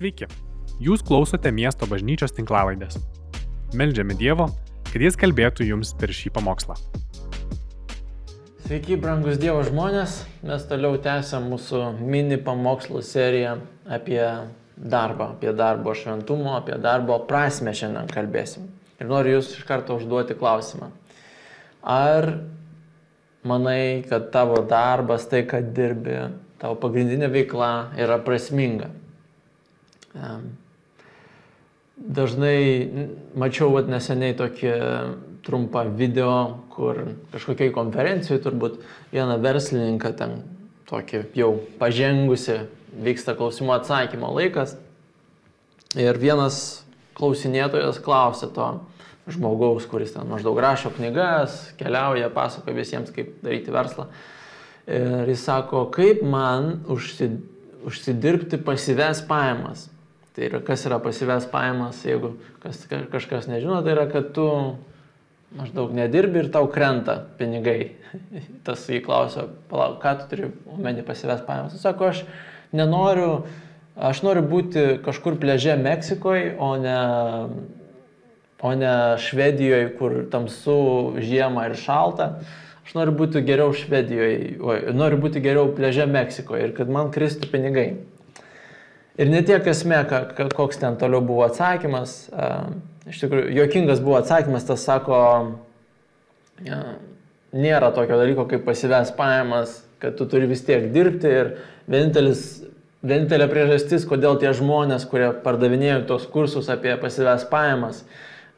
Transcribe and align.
Sveiki, 0.00 0.24
jūs 0.80 1.02
klausote 1.04 1.50
miesto 1.52 1.84
bažnyčios 1.84 2.32
tinklavaidės. 2.32 2.94
Meldžiame 3.76 4.14
Dievo, 4.16 4.46
kad 4.88 5.02
Jis 5.04 5.18
kalbėtų 5.20 5.66
jums 5.68 5.90
per 6.00 6.08
šį 6.16 6.30
pamokslą. 6.38 6.72
Sveiki, 8.64 8.96
brangus 8.96 9.36
Dievo 9.42 9.60
žmonės, 9.66 10.14
mes 10.40 10.64
toliau 10.70 10.96
tęsiam 11.04 11.50
mūsų 11.52 11.82
mini 12.00 12.38
pamokslų 12.40 13.02
seriją 13.04 13.58
apie 13.92 14.22
darbą, 14.80 15.34
apie 15.34 15.52
darbo 15.58 15.92
šventumo, 15.92 16.54
apie 16.56 16.78
darbo 16.80 17.18
prasme 17.28 17.76
šiandien 17.76 18.08
kalbėsim. 18.08 18.70
Ir 19.04 19.10
noriu 19.12 19.34
jūs 19.36 19.52
iš 19.58 19.68
karto 19.68 19.98
užduoti 20.00 20.38
klausimą. 20.40 20.88
Ar 21.84 22.30
manai, 23.44 24.00
kad 24.08 24.32
tavo 24.32 24.64
darbas, 24.64 25.28
tai, 25.28 25.44
kad 25.44 25.74
dirbi, 25.76 26.16
tavo 26.56 26.80
pagrindinė 26.80 27.28
veikla 27.36 27.70
yra 28.00 28.16
prasminga? 28.24 28.94
Dažnai 32.00 32.60
mačiau 33.38 33.70
vat, 33.74 33.90
neseniai 33.92 34.34
tokį 34.38 34.72
trumpą 35.44 35.84
video, 35.96 36.60
kur 36.72 37.02
kažkokiai 37.32 37.72
konferencijoje 37.74 38.42
turbūt 38.44 38.80
vieną 39.12 39.36
verslininką 39.42 40.12
ten 40.16 40.40
tokį 40.90 41.24
jau 41.38 41.52
pažengusi 41.80 42.62
vyksta 43.04 43.36
klausimų 43.38 43.76
atsakymo 43.76 44.30
laikas. 44.34 44.76
Ir 45.98 46.18
vienas 46.22 46.82
klausinėtojas 47.18 48.00
klausė 48.02 48.50
to 48.54 48.68
žmogaus, 49.30 49.86
kuris 49.90 50.14
ten 50.14 50.26
maždaug 50.30 50.58
rašo 50.62 50.92
knygas, 50.96 51.70
keliauja, 51.78 52.30
pasakoja 52.34 52.76
visiems, 52.76 53.12
kaip 53.14 53.36
daryti 53.44 53.74
verslą. 53.74 54.08
Ir 54.90 55.28
jis 55.30 55.44
sako, 55.46 55.84
kaip 55.94 56.22
man 56.26 56.80
užsi, 56.90 57.30
užsidirbti 57.86 58.58
pasives 58.64 59.22
pajamas. 59.28 59.88
Tai 60.36 60.46
yra, 60.46 60.60
kas 60.62 60.86
yra 60.86 61.00
pasives 61.02 61.48
pajamas, 61.50 62.04
jeigu 62.06 62.36
kas, 62.62 62.84
kažkas 63.10 63.48
nežino, 63.50 63.80
tai 63.82 63.96
yra, 63.96 64.06
kad 64.10 64.30
tu 64.36 64.46
maždaug 65.56 65.90
nedirbi 65.94 66.44
ir 66.44 66.50
tau 66.54 66.68
krenta 66.70 67.16
pinigai. 67.38 67.96
Tas 68.66 68.84
jį 68.86 69.02
klausia, 69.06 69.48
palauk, 69.70 69.98
ką 70.02 70.14
tu 70.20 70.28
turi 70.30 70.52
omeny 70.70 71.02
pasives 71.06 71.42
pajamas. 71.46 71.74
Jis 71.74 71.82
sako, 71.86 72.12
aš 72.12 72.22
nenoriu, 72.76 73.32
aš 73.98 74.22
noriu 74.26 74.44
būti 74.46 74.86
kažkur 75.04 75.40
pleže 75.42 75.74
Meksikoje, 75.80 76.54
o 76.62 76.70
ne, 76.78 76.96
o 78.62 78.74
ne 78.78 78.94
Švedijoje, 79.22 79.92
kur 79.98 80.18
tamsu 80.30 80.78
žiemą 81.18 81.70
ir 81.70 81.78
šalta. 81.80 82.32
Aš 82.86 82.94
noriu 82.98 83.14
būti 83.18 83.42
geriau 83.46 83.74
Švedijoje, 83.74 84.60
oi, 84.62 84.78
noriu 84.94 85.18
būti 85.22 85.42
geriau 85.42 85.74
pleže 85.74 86.06
Meksikoje 86.10 86.68
ir 86.68 86.78
kad 86.78 86.90
man 86.90 87.10
kristų 87.14 87.50
pinigai. 87.50 87.88
Ir 89.18 89.30
ne 89.30 89.40
tiek 89.42 89.66
esmė, 89.66 90.04
koks 90.54 90.78
ten 90.80 90.96
toliau 91.00 91.22
buvo 91.24 91.42
atsakymas. 91.48 92.30
Iš 93.10 93.24
tikrųjų, 93.24 93.50
jokingas 93.56 94.00
buvo 94.04 94.20
atsakymas, 94.20 94.66
tas 94.68 94.84
sako, 94.86 95.18
nėra 97.50 97.90
tokio 97.96 98.18
dalyko 98.20 98.46
kaip 98.50 98.64
pasives 98.68 99.10
pajamas, 99.16 99.80
kad 100.00 100.16
tu 100.16 100.26
turi 100.30 100.48
vis 100.50 100.62
tiek 100.64 100.86
dirbti 100.94 101.30
ir 101.40 101.52
vienintelis, 101.90 102.44
vienintelė 103.02 103.48
priežastis, 103.50 104.06
kodėl 104.08 104.38
tie 104.40 104.52
žmonės, 104.56 105.06
kurie 105.10 105.32
pardavinėjo 105.44 106.04
tos 106.08 106.28
kursus 106.30 106.70
apie 106.72 106.94
pasives 107.00 107.46
pajamas, 107.50 108.04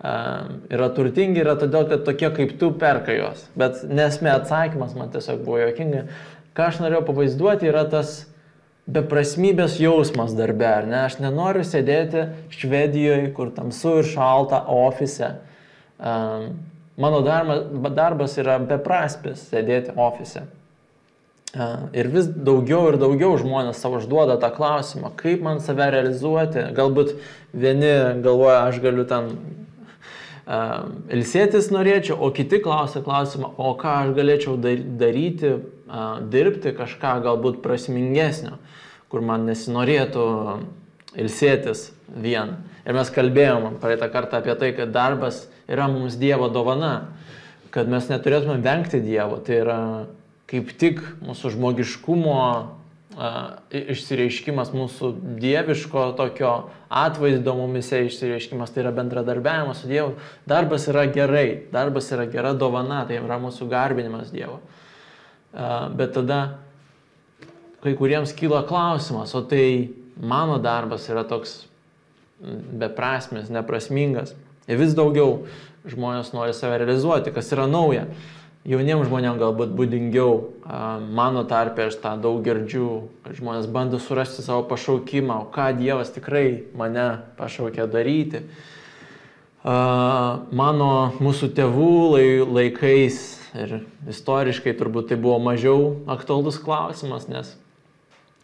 yra 0.03 0.91
turtingi, 0.95 1.41
yra 1.45 1.55
todėl, 1.59 1.87
kad 1.91 2.05
tokie 2.07 2.29
kaip 2.35 2.57
tu 2.61 2.73
perka 2.79 3.15
juos. 3.15 3.47
Bet 3.59 3.85
nesmė 3.89 4.35
atsakymas 4.35 4.97
man 4.99 5.15
tiesiog 5.15 5.45
buvo 5.47 5.63
jokinga. 5.63 6.09
Ką 6.53 6.69
aš 6.69 6.83
norėjau 6.83 7.07
pavaizduoti, 7.09 7.71
yra 7.71 7.87
tas 7.89 8.27
beprasmybės 8.91 9.79
jausmas 9.81 10.35
darbe, 10.35 10.67
ar 10.67 10.89
ne? 10.89 11.05
Aš 11.07 11.21
nenoriu 11.23 11.63
sėdėti 11.67 12.27
Švedijoje, 12.55 13.31
kur 13.37 13.53
tamsu 13.55 14.01
ir 14.01 14.09
šalta 14.11 14.65
ofise. 14.67 15.37
Um, 16.03 16.57
mano 16.99 17.23
darbas, 17.23 17.63
darbas 17.95 18.35
yra 18.43 18.59
beprasmis 18.59 19.47
sėdėti 19.53 19.95
ofise. 19.95 20.49
Uh, 21.53 21.91
ir 21.93 22.09
vis 22.09 22.27
daugiau 22.27 22.89
ir 22.89 22.97
daugiau 22.97 23.37
žmonės 23.39 23.79
savo 23.83 24.01
užduoda 24.01 24.39
tą 24.41 24.49
klausimą, 24.55 25.13
kaip 25.21 25.45
man 25.45 25.61
save 25.61 25.91
realizuoti. 25.93 26.71
Galbūt 26.75 27.13
vieni 27.53 27.93
galvoja, 28.25 28.63
aš 28.71 28.81
galiu 28.83 29.05
ten 29.07 29.29
uh, 30.49 30.89
ilsėtis 31.13 31.69
norėčiau, 31.71 32.17
o 32.19 32.33
kiti 32.35 32.59
klausia 32.65 33.05
klausimą, 33.05 33.53
o 33.61 33.77
ką 33.79 33.99
aš 34.01 34.15
galėčiau 34.17 34.57
daryti, 34.59 35.59
dirbti 36.33 36.73
kažką 36.77 37.19
galbūt 37.27 37.61
prasmingesnio 37.65 38.57
kur 39.13 39.21
man 39.21 39.45
nesinorėtų 39.45 40.27
ilsėtis 41.21 41.91
vien. 42.09 42.57
Ir 42.89 42.97
mes 42.97 43.13
kalbėjom 43.13 43.77
praeitą 43.83 44.09
kartą 44.11 44.41
apie 44.41 44.55
tai, 44.59 44.73
kad 44.75 44.95
darbas 44.95 45.45
yra 45.69 45.85
mums 45.93 46.17
Dievo 46.19 46.49
dovana, 46.53 47.13
kad 47.75 47.91
mes 47.93 48.09
neturėtume 48.09 48.57
vengti 48.65 49.03
Dievo. 49.05 49.37
Tai 49.45 49.59
yra 49.61 49.81
kaip 50.49 50.73
tik 50.81 51.03
mūsų 51.21 51.53
žmogiškumo 51.59 52.39
a, 52.41 53.29
išsireiškimas, 53.69 54.73
mūsų 54.73 55.13
dieviško 55.45 56.09
tokio 56.17 56.55
atvaizdo 56.89 57.53
mumise 57.57 58.01
išsireiškimas, 58.09 58.73
tai 58.73 58.87
yra 58.87 58.97
bendradarbiavimas 58.97 59.85
su 59.85 59.93
Dievu. 59.93 60.17
Darbas 60.49 60.89
yra 60.89 61.05
gerai, 61.13 61.69
darbas 61.73 62.09
yra 62.17 62.25
gera 62.33 62.57
dovana, 62.57 63.05
tai 63.09 63.21
yra 63.21 63.37
mūsų 63.45 63.69
garbinimas 63.69 64.33
Dievo. 64.33 64.63
Bet 65.53 66.15
tada 66.17 66.59
kai 67.83 67.97
kuriems 67.99 68.33
kyla 68.37 68.63
klausimas, 68.69 69.35
o 69.35 69.43
tai 69.43 69.91
mano 70.17 70.59
darbas 70.63 71.09
yra 71.11 71.25
toks 71.29 71.65
beprasmis, 72.79 73.51
neprasmingas. 73.51 74.37
Ir 74.71 74.79
vis 74.79 74.95
daugiau 74.95 75.43
žmonės 75.91 76.31
nori 76.35 76.55
save 76.55 76.79
realizuoti, 76.83 77.35
kas 77.35 77.51
yra 77.55 77.67
nauja. 77.71 78.07
Jauniems 78.63 79.09
žmonėms 79.09 79.41
galbūt 79.43 79.73
būdingiau, 79.75 80.37
mano 81.11 81.43
tarpe 81.51 81.89
aš 81.89 81.97
tą 81.99 82.15
daug 82.23 82.39
girdžiu, 82.47 83.09
kad 83.25 83.35
žmonės 83.35 83.67
bando 83.67 83.99
surasti 83.99 84.45
savo 84.47 84.63
pašaukimą, 84.71 85.41
o 85.43 85.49
ką 85.51 85.73
Dievas 85.81 86.15
tikrai 86.15 86.63
mane 86.79 87.09
pašaukė 87.41 87.89
daryti. 87.91 88.45
Mano 89.67 90.93
mūsų 91.19 91.51
tėvų 91.59 91.91
laikais 92.55 93.42
ir 93.59 93.83
istoriškai 94.09 94.75
turbūt 94.79 95.11
tai 95.13 95.19
buvo 95.21 95.39
mažiau 95.43 95.97
aktualus 96.11 96.59
klausimas, 96.63 97.29
nes 97.29 97.53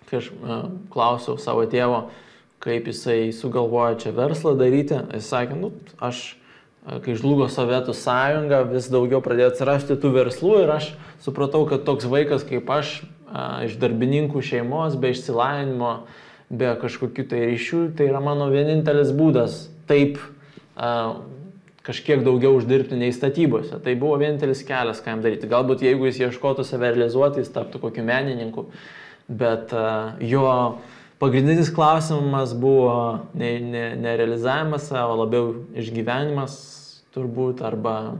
kai 0.08 0.20
aš 0.20 0.30
e, 0.32 0.58
klausiau 0.92 1.36
savo 1.40 1.64
tėvo, 1.68 2.08
kaip 2.64 2.88
jisai 2.90 3.30
sugalvojo 3.36 3.98
čia 4.02 4.12
verslą 4.16 4.54
daryti, 4.58 4.98
jis 5.14 5.28
sakė, 5.30 5.58
nu, 5.58 5.72
aš, 6.04 6.22
e, 6.86 6.98
kai 7.04 7.16
žlugo 7.18 7.48
Sovietų 7.52 7.94
sąjunga, 7.96 8.62
vis 8.72 8.88
daugiau 8.92 9.20
pradėjo 9.24 9.52
atsirasti 9.52 9.98
tų 10.00 10.14
verslų 10.16 10.54
ir 10.64 10.74
aš 10.78 10.90
supratau, 11.24 11.64
kad 11.68 11.84
toks 11.88 12.08
vaikas 12.08 12.46
kaip 12.48 12.68
aš, 12.72 13.00
e, 13.04 13.46
iš 13.68 13.78
darbininkų 13.80 14.44
šeimos, 14.44 14.96
be 15.00 15.12
išsilavinimo, 15.14 15.94
be 16.48 16.72
kažkokių 16.80 17.28
tai 17.28 17.44
ryšių, 17.50 17.82
tai 17.96 18.08
yra 18.08 18.24
mano 18.24 18.48
vienintelis 18.52 19.12
būdas 19.12 19.66
taip 19.88 20.20
kažkiek 21.88 22.20
daugiau 22.20 22.58
uždirbti 22.58 22.98
nei 23.00 23.14
statybose. 23.16 23.80
Tai 23.80 23.94
buvo 23.96 24.18
vienintelis 24.20 24.60
kelias, 24.68 25.00
ką 25.00 25.14
jam 25.14 25.24
daryti. 25.24 25.48
Galbūt 25.48 25.86
jeigu 25.86 26.08
jis 26.10 26.20
ieškotų 26.26 26.66
save 26.68 26.92
realizuoti, 26.92 27.40
jis 27.40 27.52
taptų 27.54 27.80
kokiu 27.86 28.04
menininku, 28.04 28.66
bet 29.28 29.72
jo 30.20 30.48
pagrindinis 31.22 31.72
klausimas 31.72 32.52
buvo 32.52 32.92
ne, 33.32 33.54
ne, 33.64 33.84
ne 33.96 34.16
realizavimas, 34.20 34.90
o 34.92 35.14
labiau 35.22 35.54
išgyvenimas 35.80 36.58
turbūt 37.16 37.64
arba 37.64 38.18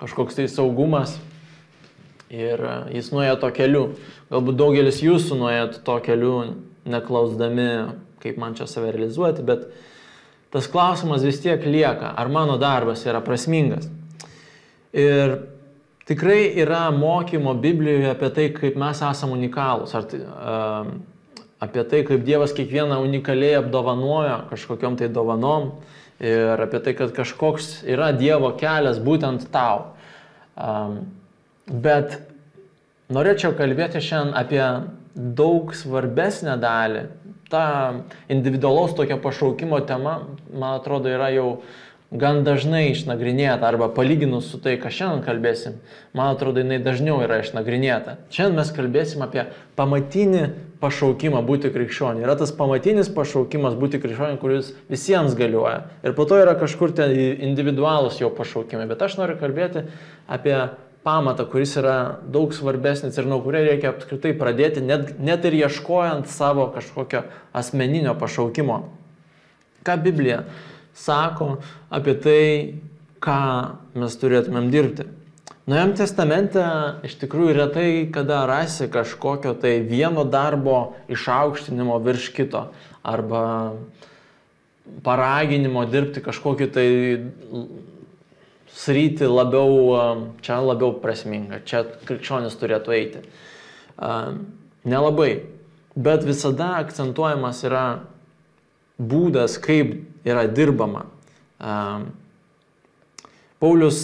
kažkoks 0.00 0.40
tai 0.40 0.48
saugumas. 0.48 1.18
Ir 2.30 2.62
jis 2.94 3.10
nuėjo 3.12 3.36
to 3.42 3.52
keliu. 3.52 3.84
Galbūt 4.30 4.56
daugelis 4.56 5.02
jūsų 5.02 5.36
nuėjot 5.42 5.80
to 5.84 5.96
keliu, 6.06 6.34
neklausdami, 6.88 7.70
kaip 8.22 8.38
man 8.40 8.54
čia 8.56 8.68
save 8.70 8.94
realizuoti, 8.94 9.44
bet 9.44 9.66
tas 10.50 10.66
klausimas 10.70 11.22
vis 11.26 11.40
tiek 11.42 11.62
lieka, 11.66 12.14
ar 12.16 12.28
mano 12.28 12.58
darbas 12.58 13.06
yra 13.06 13.22
prasmingas. 13.24 13.86
Ir 14.90 15.38
Tikrai 16.10 16.58
yra 16.58 16.90
mokymo 16.90 17.52
Biblijoje 17.54 18.08
apie 18.10 18.28
tai, 18.34 18.44
kaip 18.50 18.74
mes 18.82 18.98
esame 18.98 19.36
unikalūs, 19.36 19.92
ar, 19.94 20.06
uh, 20.18 20.88
apie 21.62 21.84
tai, 21.86 22.00
kaip 22.08 22.24
Dievas 22.26 22.50
kiekvieną 22.56 22.96
unikaliai 23.04 23.60
apdovanoja 23.60 24.40
kažkokiam 24.50 24.96
tai 24.98 25.06
dovanom 25.14 25.68
ir 26.18 26.64
apie 26.64 26.80
tai, 26.82 26.96
kad 26.98 27.14
kažkoks 27.14 27.84
yra 27.86 28.10
Dievo 28.10 28.50
kelias 28.58 28.98
būtent 28.98 29.46
tau. 29.54 29.92
Um, 30.58 30.96
bet 31.70 32.18
norėčiau 33.14 33.54
kalbėti 33.54 34.02
šiandien 34.02 34.34
apie 34.42 34.66
daug 35.14 35.70
svarbesnę 35.78 36.58
dalį. 36.58 37.04
Ta 37.50 37.64
individualaus 38.30 38.94
tokio 38.94 39.18
pašaukimo 39.22 39.80
tema, 39.86 40.20
man 40.54 40.76
atrodo, 40.78 41.10
yra 41.10 41.32
jau 41.34 41.48
gan 42.10 42.42
dažnai 42.42 42.88
išnagrinėta 42.90 43.68
arba 43.68 43.86
palyginus 43.94 44.48
su 44.50 44.58
tai, 44.62 44.74
ką 44.82 44.90
šiandien 44.90 45.22
kalbėsim, 45.22 45.76
man 46.16 46.34
atrodo, 46.34 46.62
jinai 46.62 46.80
dažniau 46.82 47.20
yra 47.22 47.38
išnagrinėta. 47.44 48.16
Šiandien 48.34 48.58
mes 48.58 48.72
kalbėsim 48.74 49.22
apie 49.26 49.44
pamatinį 49.78 50.42
pašaukimą 50.82 51.42
būti 51.46 51.70
krikščioniu. 51.70 52.24
Yra 52.24 52.34
tas 52.40 52.50
pamatinis 52.56 53.12
pašaukimas 53.14 53.76
būti 53.78 54.00
krikščioniu, 54.02 54.40
kuris 54.42 54.72
visiems 54.90 55.36
galioja. 55.38 55.84
Ir 56.02 56.16
po 56.18 56.26
to 56.26 56.40
yra 56.40 56.56
kažkur 56.58 56.94
ten 56.96 57.14
individualus 57.50 58.18
jo 58.22 58.32
pašaukimai. 58.34 58.88
Bet 58.90 59.06
aš 59.06 59.18
noriu 59.20 59.38
kalbėti 59.38 59.86
apie 60.26 60.56
pamatą, 61.04 61.46
kuris 61.48 61.76
yra 61.80 61.96
daug 62.28 62.52
svarbesnis 62.54 63.16
ir 63.18 63.28
nuo 63.28 63.40
kurio 63.44 63.62
reikia 63.64 63.92
apskritai 63.94 64.34
pradėti, 64.36 64.82
net, 64.84 65.14
net 65.18 65.46
ir 65.48 65.56
ieškojant 65.62 66.28
savo 66.28 66.68
kažkokio 66.74 67.24
asmeninio 67.56 68.14
pašaukimo. 68.20 68.82
Ką 69.86 69.96
Biblija 70.02 70.42
sako 70.94 71.56
apie 71.88 72.16
tai, 72.20 72.42
ką 73.24 73.40
mes 73.96 74.16
turėtumėm 74.20 74.68
dirbti. 74.72 75.08
Naujam 75.70 75.92
testamente 75.94 76.62
iš 77.06 77.14
tikrųjų 77.20 77.54
retai 77.54 77.88
kada 78.12 78.42
rasi 78.48 78.88
kažkokio 78.90 79.52
tai 79.60 79.78
vieno 79.86 80.24
darbo 80.26 80.96
išaukštinimo 81.12 81.98
virš 82.02 82.30
kito 82.34 82.64
arba 83.06 83.42
paraginimo 85.04 85.84
dirbti 85.86 86.24
kažkokį 86.24 86.68
tai 86.74 86.86
sritį 88.76 89.28
labiau, 89.30 90.28
čia 90.44 90.60
labiau 90.62 90.94
prasminga, 91.02 91.60
čia 91.66 91.84
krikščionis 92.06 92.56
turėtų 92.60 92.94
eiti. 92.96 93.24
Nelabai, 94.88 95.30
bet 95.96 96.24
visada 96.24 96.76
akcentuojamas 96.80 97.64
yra 97.68 97.84
būdas, 99.00 99.58
kaip 99.60 99.98
yra 100.24 100.46
dirbama. 100.48 101.06
Paulius 103.60 104.00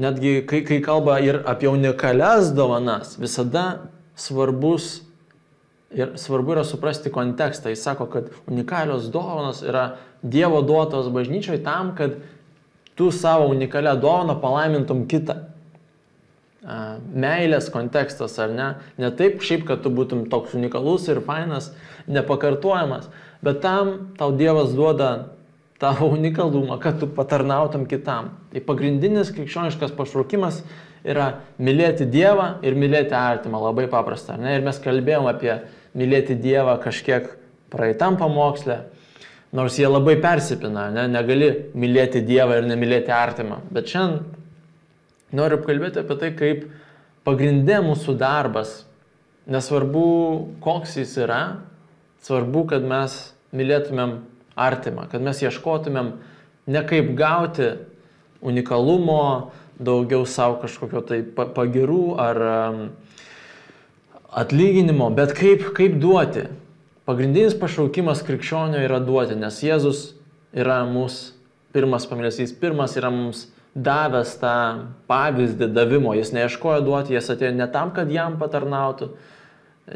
netgi, 0.00 0.40
kai, 0.50 0.64
kai 0.66 0.80
kalba 0.82 1.20
ir 1.22 1.44
apie 1.46 1.70
unikalias 1.70 2.50
dovanas, 2.56 3.14
visada 3.22 3.86
svarbus 4.18 5.04
ir 5.94 6.16
svarbu 6.18 6.56
yra 6.56 6.64
suprasti 6.66 7.12
kontekstą. 7.14 7.70
Jis 7.70 7.84
sako, 7.86 8.08
kad 8.10 8.30
unikalios 8.50 9.06
dovanos 9.14 9.62
yra 9.62 9.96
Dievo 10.24 10.62
duotos 10.64 11.10
bažnyčiai 11.12 11.60
tam, 11.60 11.92
kad 11.94 12.16
tu 12.94 13.10
savo 13.10 13.48
unikalią 13.50 13.96
dovaną 14.00 14.38
palaimintum 14.40 15.04
kitą. 15.10 15.36
Meilės 17.12 17.68
kontekstas, 17.72 18.38
ar 18.40 18.52
ne? 18.54 18.68
Ne 18.96 19.10
taip 19.12 19.42
šiaip, 19.44 19.66
kad 19.68 19.82
tu 19.84 19.92
būtum 19.92 20.24
toks 20.32 20.54
unikalus 20.56 21.10
ir 21.12 21.20
fainas, 21.26 21.74
nepakartojamas, 22.08 23.10
bet 23.44 23.60
tam 23.60 24.14
tau 24.16 24.32
Dievas 24.32 24.72
duoda 24.72 25.10
tavo 25.82 26.08
unikalumą, 26.14 26.78
kad 26.80 27.02
tu 27.02 27.10
patarnautum 27.10 27.84
kitam. 27.90 28.32
Tai 28.52 28.64
pagrindinis 28.64 29.34
krikščioniškas 29.36 29.92
pašaukimas 29.98 30.62
yra 31.04 31.34
mylėti 31.60 32.08
Dievą 32.08 32.62
ir 32.64 32.78
mylėti 32.80 33.12
artimą, 33.18 33.60
labai 33.66 33.84
paprasta. 33.92 34.38
Ne? 34.40 34.56
Ir 34.56 34.64
mes 34.64 34.80
kalbėjom 34.80 35.28
apie 35.28 35.58
mylėti 35.98 36.38
Dievą 36.40 36.78
kažkiek 36.80 37.28
praeitam 37.74 38.16
pamokslę, 38.16 38.84
nors 39.54 39.76
jie 39.78 39.86
labai 39.86 40.16
persipina, 40.22 40.88
ne? 40.90 41.06
negali 41.10 41.50
mylėti 41.78 42.24
Dievą 42.26 42.58
ir 42.58 42.66
nemylėti 42.68 43.12
artimą. 43.14 43.60
Bet 43.74 43.92
šiandien 43.92 44.24
noriu 45.34 45.60
apkalbėti 45.60 46.02
apie 46.02 46.18
tai, 46.18 46.32
kaip 46.38 46.66
pagrindė 47.26 47.78
mūsų 47.86 48.16
darbas, 48.18 48.82
nesvarbu 49.50 50.04
koks 50.64 50.98
jis 50.98 51.14
yra, 51.22 51.40
svarbu, 52.24 52.64
kad 52.72 52.86
mes 52.88 53.16
mylėtumėm 53.54 54.18
artimą, 54.58 55.08
kad 55.12 55.22
mes 55.22 55.42
ieškotumėm 55.44 56.14
ne 56.74 56.82
kaip 56.88 57.12
gauti 57.18 57.74
unikalumo, 58.44 59.52
daugiau 59.78 60.26
savo 60.28 60.60
kažkokio 60.62 61.02
tai 61.06 61.20
pagirų 61.34 62.02
ar 62.22 62.40
atlyginimo, 64.34 65.10
bet 65.14 65.34
kaip, 65.36 65.66
kaip 65.76 65.98
duoti. 66.02 66.46
Pagrindinis 67.04 67.56
pašaukimas 67.60 68.22
krikščionio 68.24 68.80
yra 68.84 69.00
duoti, 69.04 69.36
nes 69.36 69.60
Jėzus 69.60 70.06
yra 70.56 70.82
mūsų 70.88 71.32
pirmas 71.74 72.06
pamėlesys, 72.08 72.54
pirmas 72.56 72.94
yra 72.96 73.10
mums 73.12 73.48
davęs 73.74 74.36
tą 74.40 74.54
pavyzdį 75.10 75.68
davimo. 75.74 76.14
Jis 76.16 76.30
neieškojo 76.36 76.84
duoti, 76.86 77.16
jis 77.16 77.28
atėjo 77.34 77.50
ne 77.58 77.66
tam, 77.74 77.90
kad 77.96 78.12
jam 78.14 78.38
patarnautų, 78.40 79.10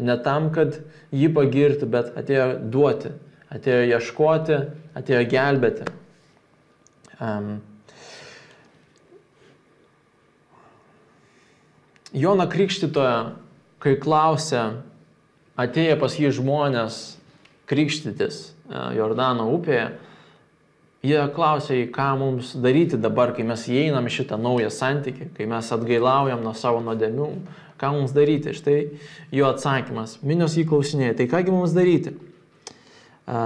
ne 0.05 0.19
tam, 0.27 0.51
kad 0.53 0.81
jį 1.15 1.31
pagirtų, 1.37 1.89
bet 1.89 2.13
atėjo 2.19 2.51
duoti 2.69 3.15
atėjo 3.55 3.87
ieškoti, 3.97 4.59
atėjo 4.99 5.25
gelbėti. 5.33 5.89
Um, 7.19 7.59
Jona 12.17 12.49
Krikštitoje, 12.49 13.17
kai 13.83 13.97
klausė, 14.01 14.63
atėjo 15.59 15.97
pas 16.01 16.15
jį 16.19 16.31
žmonės 16.39 16.99
krikštytis 17.69 18.43
e, 18.49 18.83
Jordano 18.97 19.49
upėje, 19.57 19.91
jie 21.07 21.21
klausė, 21.35 21.83
ką 21.95 22.09
mums 22.21 22.55
daryti 22.59 22.99
dabar, 23.01 23.35
kai 23.37 23.47
mes 23.47 23.67
įeinam 23.71 24.09
į 24.09 24.15
šitą 24.21 24.39
naują 24.41 24.71
santykį, 24.75 25.33
kai 25.37 25.49
mes 25.51 25.73
atgailaujam 25.75 26.43
nuo 26.45 26.55
savo 26.59 26.81
nuodėmių, 26.85 27.29
ką 27.79 27.93
mums 27.95 28.15
daryti. 28.17 28.55
Štai 28.57 28.79
jo 29.35 29.51
atsakymas. 29.53 30.19
Minios 30.27 30.57
jį 30.59 30.67
klausinėja, 30.71 31.19
tai 31.21 31.29
kągi 31.31 31.55
mums 31.55 31.77
daryti? 31.77 32.17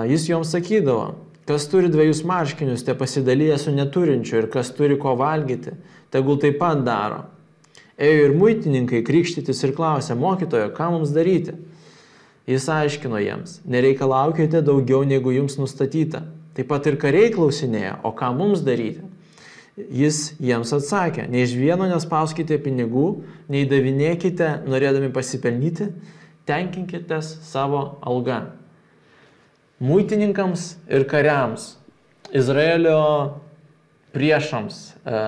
Jis 0.08 0.28
joms 0.30 0.52
sakydavo, 0.54 1.16
kas 1.48 1.66
turi 1.68 1.90
dviejus 1.92 2.22
marškinius, 2.28 2.84
te 2.86 2.94
pasidalyja 2.96 3.58
su 3.58 3.74
neturinčiu 3.74 4.38
ir 4.40 4.48
kas 4.52 4.70
turi 4.76 4.96
ko 5.00 5.16
valgyti, 5.18 5.74
tegul 6.14 6.38
taip 6.40 6.60
pat 6.62 6.84
daro. 6.86 7.24
Ėjo 8.02 8.28
ir 8.28 8.36
muitininkai 8.38 9.02
krikštytis 9.04 9.60
ir 9.66 9.74
klausė, 9.76 10.16
mokytojo, 10.18 10.70
ką 10.74 10.88
mums 10.94 11.12
daryti? 11.14 11.58
Jis 12.48 12.66
aiškino 12.74 13.20
jiems, 13.22 13.60
nereikalaukite 13.68 14.62
daugiau 14.66 15.04
negu 15.06 15.34
jums 15.34 15.58
nustatyta. 15.60 16.24
Taip 16.56 16.68
pat 16.68 16.88
ir 16.90 16.98
kariai 17.00 17.30
klausinėjo, 17.32 18.00
o 18.04 18.10
ką 18.16 18.32
mums 18.36 18.64
daryti? 18.66 19.06
Jis 19.76 20.34
jiems 20.42 20.74
atsakė, 20.76 21.24
nei 21.32 21.46
iš 21.46 21.54
vieno 21.56 21.86
nespauskite 21.88 22.58
pinigų, 22.60 23.22
nei 23.48 23.64
davinėkite 23.70 24.58
norėdami 24.68 25.08
pasipelnyti, 25.14 25.88
tenkinkitės 26.48 27.38
savo 27.46 27.86
algą 28.04 28.42
muitininkams 29.82 30.76
ir 30.90 31.06
kariams, 31.10 31.76
Izraelio 32.32 33.40
priešams, 34.14 34.76
e, 35.04 35.22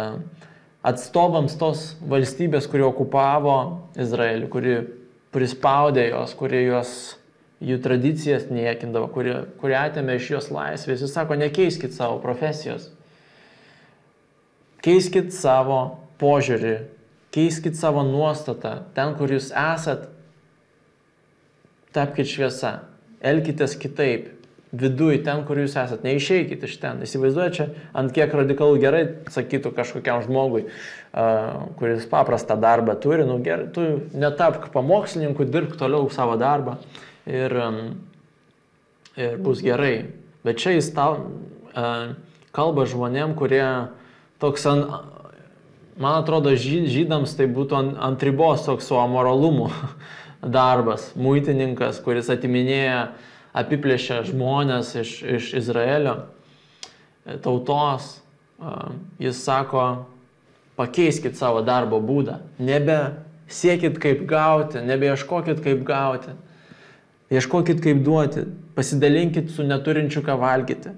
atstovams 0.87 1.57
tos 1.59 1.83
valstybės, 2.09 2.69
kuri 2.71 2.85
okupavo 2.87 3.57
Izraelį, 3.99 4.49
kuri 4.53 4.77
prispaudė 5.35 6.09
jos, 6.13 6.35
kurie 6.39 6.63
juos, 6.69 6.95
jų 7.65 7.79
tradicijas 7.83 8.47
niekindavo, 8.53 9.09
kurie, 9.15 9.37
kurie 9.61 9.77
atėmė 9.79 10.19
iš 10.19 10.31
jos 10.37 10.51
laisvės. 10.55 11.03
Jis 11.03 11.15
sako, 11.15 11.39
nekeiskit 11.41 11.95
savo 11.97 12.21
profesijos, 12.23 12.91
keiskit 14.85 15.33
savo 15.35 15.81
požiūrį, 16.21 16.77
keiskit 17.35 17.79
savo 17.79 18.05
nuostatą, 18.07 18.77
ten, 18.95 19.17
kur 19.19 19.33
jūs 19.35 19.51
esat, 19.51 20.07
tapkite 21.95 22.31
šviesa, 22.31 22.77
elkitės 23.25 23.75
kitaip, 23.81 24.34
viduj, 24.75 25.21
ten, 25.25 25.43
kur 25.47 25.59
jūs 25.61 25.77
esate, 25.79 26.05
neišeikit 26.07 26.65
iš 26.67 26.77
ten. 26.83 27.03
Įsivaizduoju, 27.05 27.55
čia 27.55 27.67
ant 27.97 28.13
kiek 28.15 28.33
radikalų 28.35 28.81
gerai 28.83 29.03
sakytų 29.33 29.73
kažkokiam 29.77 30.23
žmogui, 30.25 30.65
uh, 30.67 31.71
kuris 31.79 32.07
paprastą 32.11 32.57
darbą 32.61 32.97
turi, 33.01 33.27
nu 33.29 33.39
gerai, 33.45 33.69
tu 33.75 33.85
netapk 34.17 34.71
pamokslininku, 34.75 35.47
dirbk 35.47 35.79
toliau 35.81 36.09
savo 36.13 36.37
darbą 36.41 36.79
ir, 37.27 37.55
um, 37.55 37.81
ir 39.19 39.37
bus 39.43 39.63
gerai. 39.65 40.11
Bet 40.45 40.63
čia 40.63 40.77
jis 40.77 40.91
tau 40.97 41.21
uh, 41.23 42.15
kalba 42.55 42.89
žmonėm, 42.91 43.37
kurie 43.39 43.65
toks 44.43 44.67
ant, 44.71 44.89
man 46.01 46.19
atrodo, 46.19 46.57
žydams 46.59 47.37
tai 47.39 47.47
būtų 47.51 47.79
ant, 47.79 48.01
ant 48.11 48.27
ribos 48.27 48.67
toks 48.67 48.91
su 48.91 48.99
amoralumu 48.99 49.71
darbas, 50.59 51.13
muitininkas, 51.15 52.03
kuris 52.05 52.33
atiminėja 52.35 53.07
uh, 53.07 53.31
apiplėšė 53.55 54.25
žmonės 54.31 54.95
iš, 55.01 55.15
iš 55.39 55.53
Izraelio 55.63 56.17
e, 56.19 57.39
tautos, 57.43 58.17
jis 59.19 59.41
sako, 59.45 60.07
pakeiskit 60.79 61.37
savo 61.39 61.63
darbo 61.67 62.01
būdą, 62.03 62.39
nebe 62.59 62.99
siekit 63.51 63.99
kaip 64.03 64.25
gauti, 64.31 64.83
nebeieškokit 64.83 65.61
kaip 65.65 65.83
gauti, 65.87 66.35
ieškokit 67.35 67.83
kaip 67.85 68.03
duoti, 68.07 68.47
pasidalinkit 68.75 69.51
su 69.55 69.67
neturinčiu 69.67 70.23
ką 70.27 70.39
valgyti, 70.41 70.95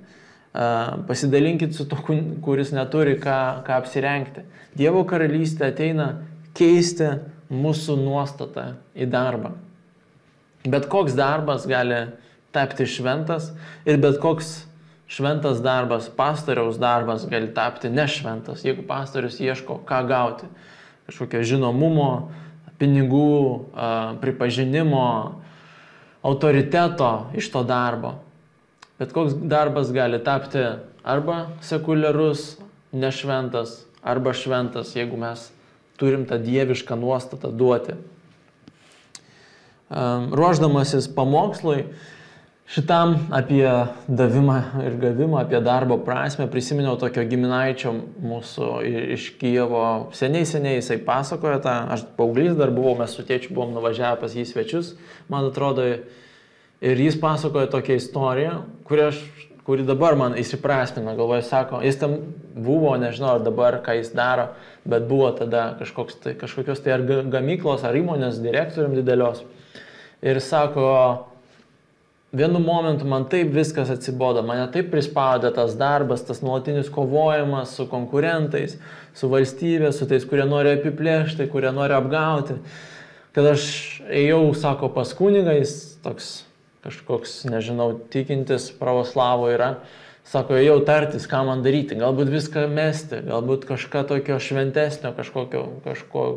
pasidalinkit 1.08 1.74
su 1.76 1.84
to, 1.88 1.98
kuris 2.44 2.72
neturi 2.72 3.18
ką, 3.20 3.38
ką 3.66 3.80
apsirengti. 3.82 4.46
Dievo 4.76 5.04
karalystė 5.08 5.70
ateina 5.70 6.08
keisti 6.56 7.10
mūsų 7.52 7.98
nuostatą 8.00 8.70
į 8.96 9.08
darbą. 9.12 9.52
Bet 10.66 10.88
koks 10.90 11.14
darbas 11.16 11.66
gali 11.68 12.06
tapti 12.56 12.88
šventas 12.88 13.52
ir 13.84 14.00
bet 14.00 14.16
koks 14.22 14.64
šventas 15.06 15.60
darbas, 15.62 16.08
pastoriaus 16.08 16.80
darbas 16.82 17.28
gali 17.30 17.52
tapti 17.54 17.90
nešventas, 17.92 18.64
jeigu 18.66 18.82
pastorius 18.88 19.38
ieško 19.40 19.82
ką 19.86 20.02
gauti. 20.08 20.48
Kažkokio 21.06 21.44
žinomumo, 21.46 22.10
pinigų, 22.80 23.70
pripažinimo, 24.20 25.06
autoriteto 26.26 27.30
iš 27.38 27.52
to 27.54 27.62
darbo. 27.62 28.16
Bet 28.98 29.12
koks 29.14 29.36
darbas 29.46 29.92
gali 29.94 30.18
tapti 30.24 30.64
arba 31.06 31.52
sekuliarus, 31.62 32.56
nešventas, 32.96 33.84
arba 34.02 34.32
šventas, 34.34 34.96
jeigu 34.96 35.18
mes 35.20 35.50
turim 36.00 36.26
tą 36.26 36.40
dievišką 36.42 36.98
nuostatą 36.98 37.52
duoti. 37.54 37.94
Ruoždamasis 39.86 41.06
pamokslui, 41.14 41.86
Šitam 42.66 43.28
apie 43.30 43.68
davimą 44.08 44.56
ir 44.82 44.96
gavimą, 44.98 45.38
apie 45.44 45.60
darbo 45.62 46.00
prasme 46.02 46.48
prisiminiau 46.50 46.96
tokio 46.98 47.22
giminaičio 47.22 47.92
mūsų 48.26 48.70
iš 49.14 49.28
Kijevo. 49.38 49.82
Seniai, 50.18 50.42
seniai 50.50 50.80
jisai 50.80 50.96
pasakojo 51.06 51.60
tą, 51.62 51.74
aš 51.94 52.02
paauglys 52.18 52.56
dar 52.58 52.72
buvau, 52.74 52.96
mes 52.98 53.14
su 53.14 53.22
tėčiu 53.22 53.54
buvom 53.54 53.70
nuvažiavę 53.76 54.18
pas 54.24 54.34
jį 54.34 54.48
svečius, 54.50 54.96
man 55.30 55.46
atrodo, 55.46 55.84
ir 56.82 57.04
jis 57.04 57.20
pasakojo 57.22 57.70
tokią 57.76 58.00
istoriją, 58.00 58.56
kuri, 58.90 59.06
aš, 59.12 59.22
kuri 59.68 59.86
dabar 59.86 60.18
man 60.18 60.34
įsiprasmina, 60.42 61.14
galvoju, 61.14 61.46
sako, 61.46 61.84
jis 61.86 62.02
tam 62.02 62.18
buvo, 62.50 62.96
nežinau 62.98 63.36
ar 63.36 63.46
dabar, 63.46 63.78
ką 63.86 63.94
jis 64.00 64.10
daro, 64.10 64.50
bet 64.82 65.06
buvo 65.06 65.30
tada 65.38 65.68
tai, 65.78 66.34
kažkokios 66.34 66.82
tai 66.82 66.98
ar 66.98 67.06
gamyklos, 67.30 67.86
ar 67.86 67.94
įmonės 67.94 68.42
direktorium 68.42 68.98
didelios. 68.98 69.46
Ir 70.26 70.42
sako, 70.42 70.90
vienu 72.32 72.58
momentu 72.58 73.06
man 73.06 73.26
taip 73.30 73.52
viskas 73.54 73.90
atsibodo, 73.92 74.42
mane 74.46 74.66
taip 74.74 74.90
prispaudė 74.92 75.52
tas 75.54 75.76
darbas, 75.78 76.24
tas 76.26 76.42
nuolatinis 76.42 76.90
kovojimas 76.92 77.76
su 77.78 77.86
konkurentais, 77.90 78.76
su 79.16 79.30
valstybė, 79.32 79.92
su 79.94 80.08
tais, 80.10 80.26
kurie 80.28 80.46
nori 80.48 80.74
apiplėšti, 80.76 81.48
kurie 81.52 81.70
nori 81.74 81.96
apgauti, 81.96 82.58
kad 83.36 83.52
aš 83.52 83.68
ėjau, 84.08 84.42
sako, 84.58 84.90
pas 84.94 85.12
kunigais, 85.16 85.76
toks 86.04 86.40
kažkoks, 86.86 87.40
nežinau, 87.50 87.92
tikintis 88.12 88.68
pravoslavo 88.78 89.48
yra, 89.50 89.76
sako, 90.26 90.58
ėjau 90.58 90.80
tartis, 90.86 91.26
ką 91.30 91.42
man 91.48 91.64
daryti, 91.64 91.98
galbūt 91.98 92.30
viską 92.30 92.66
mesti, 92.70 93.22
galbūt 93.26 93.66
kažką 93.70 94.04
tokio 94.10 94.38
šventesnio, 94.42 95.10
kažkokio, 95.16 95.64
kažko 95.86 96.28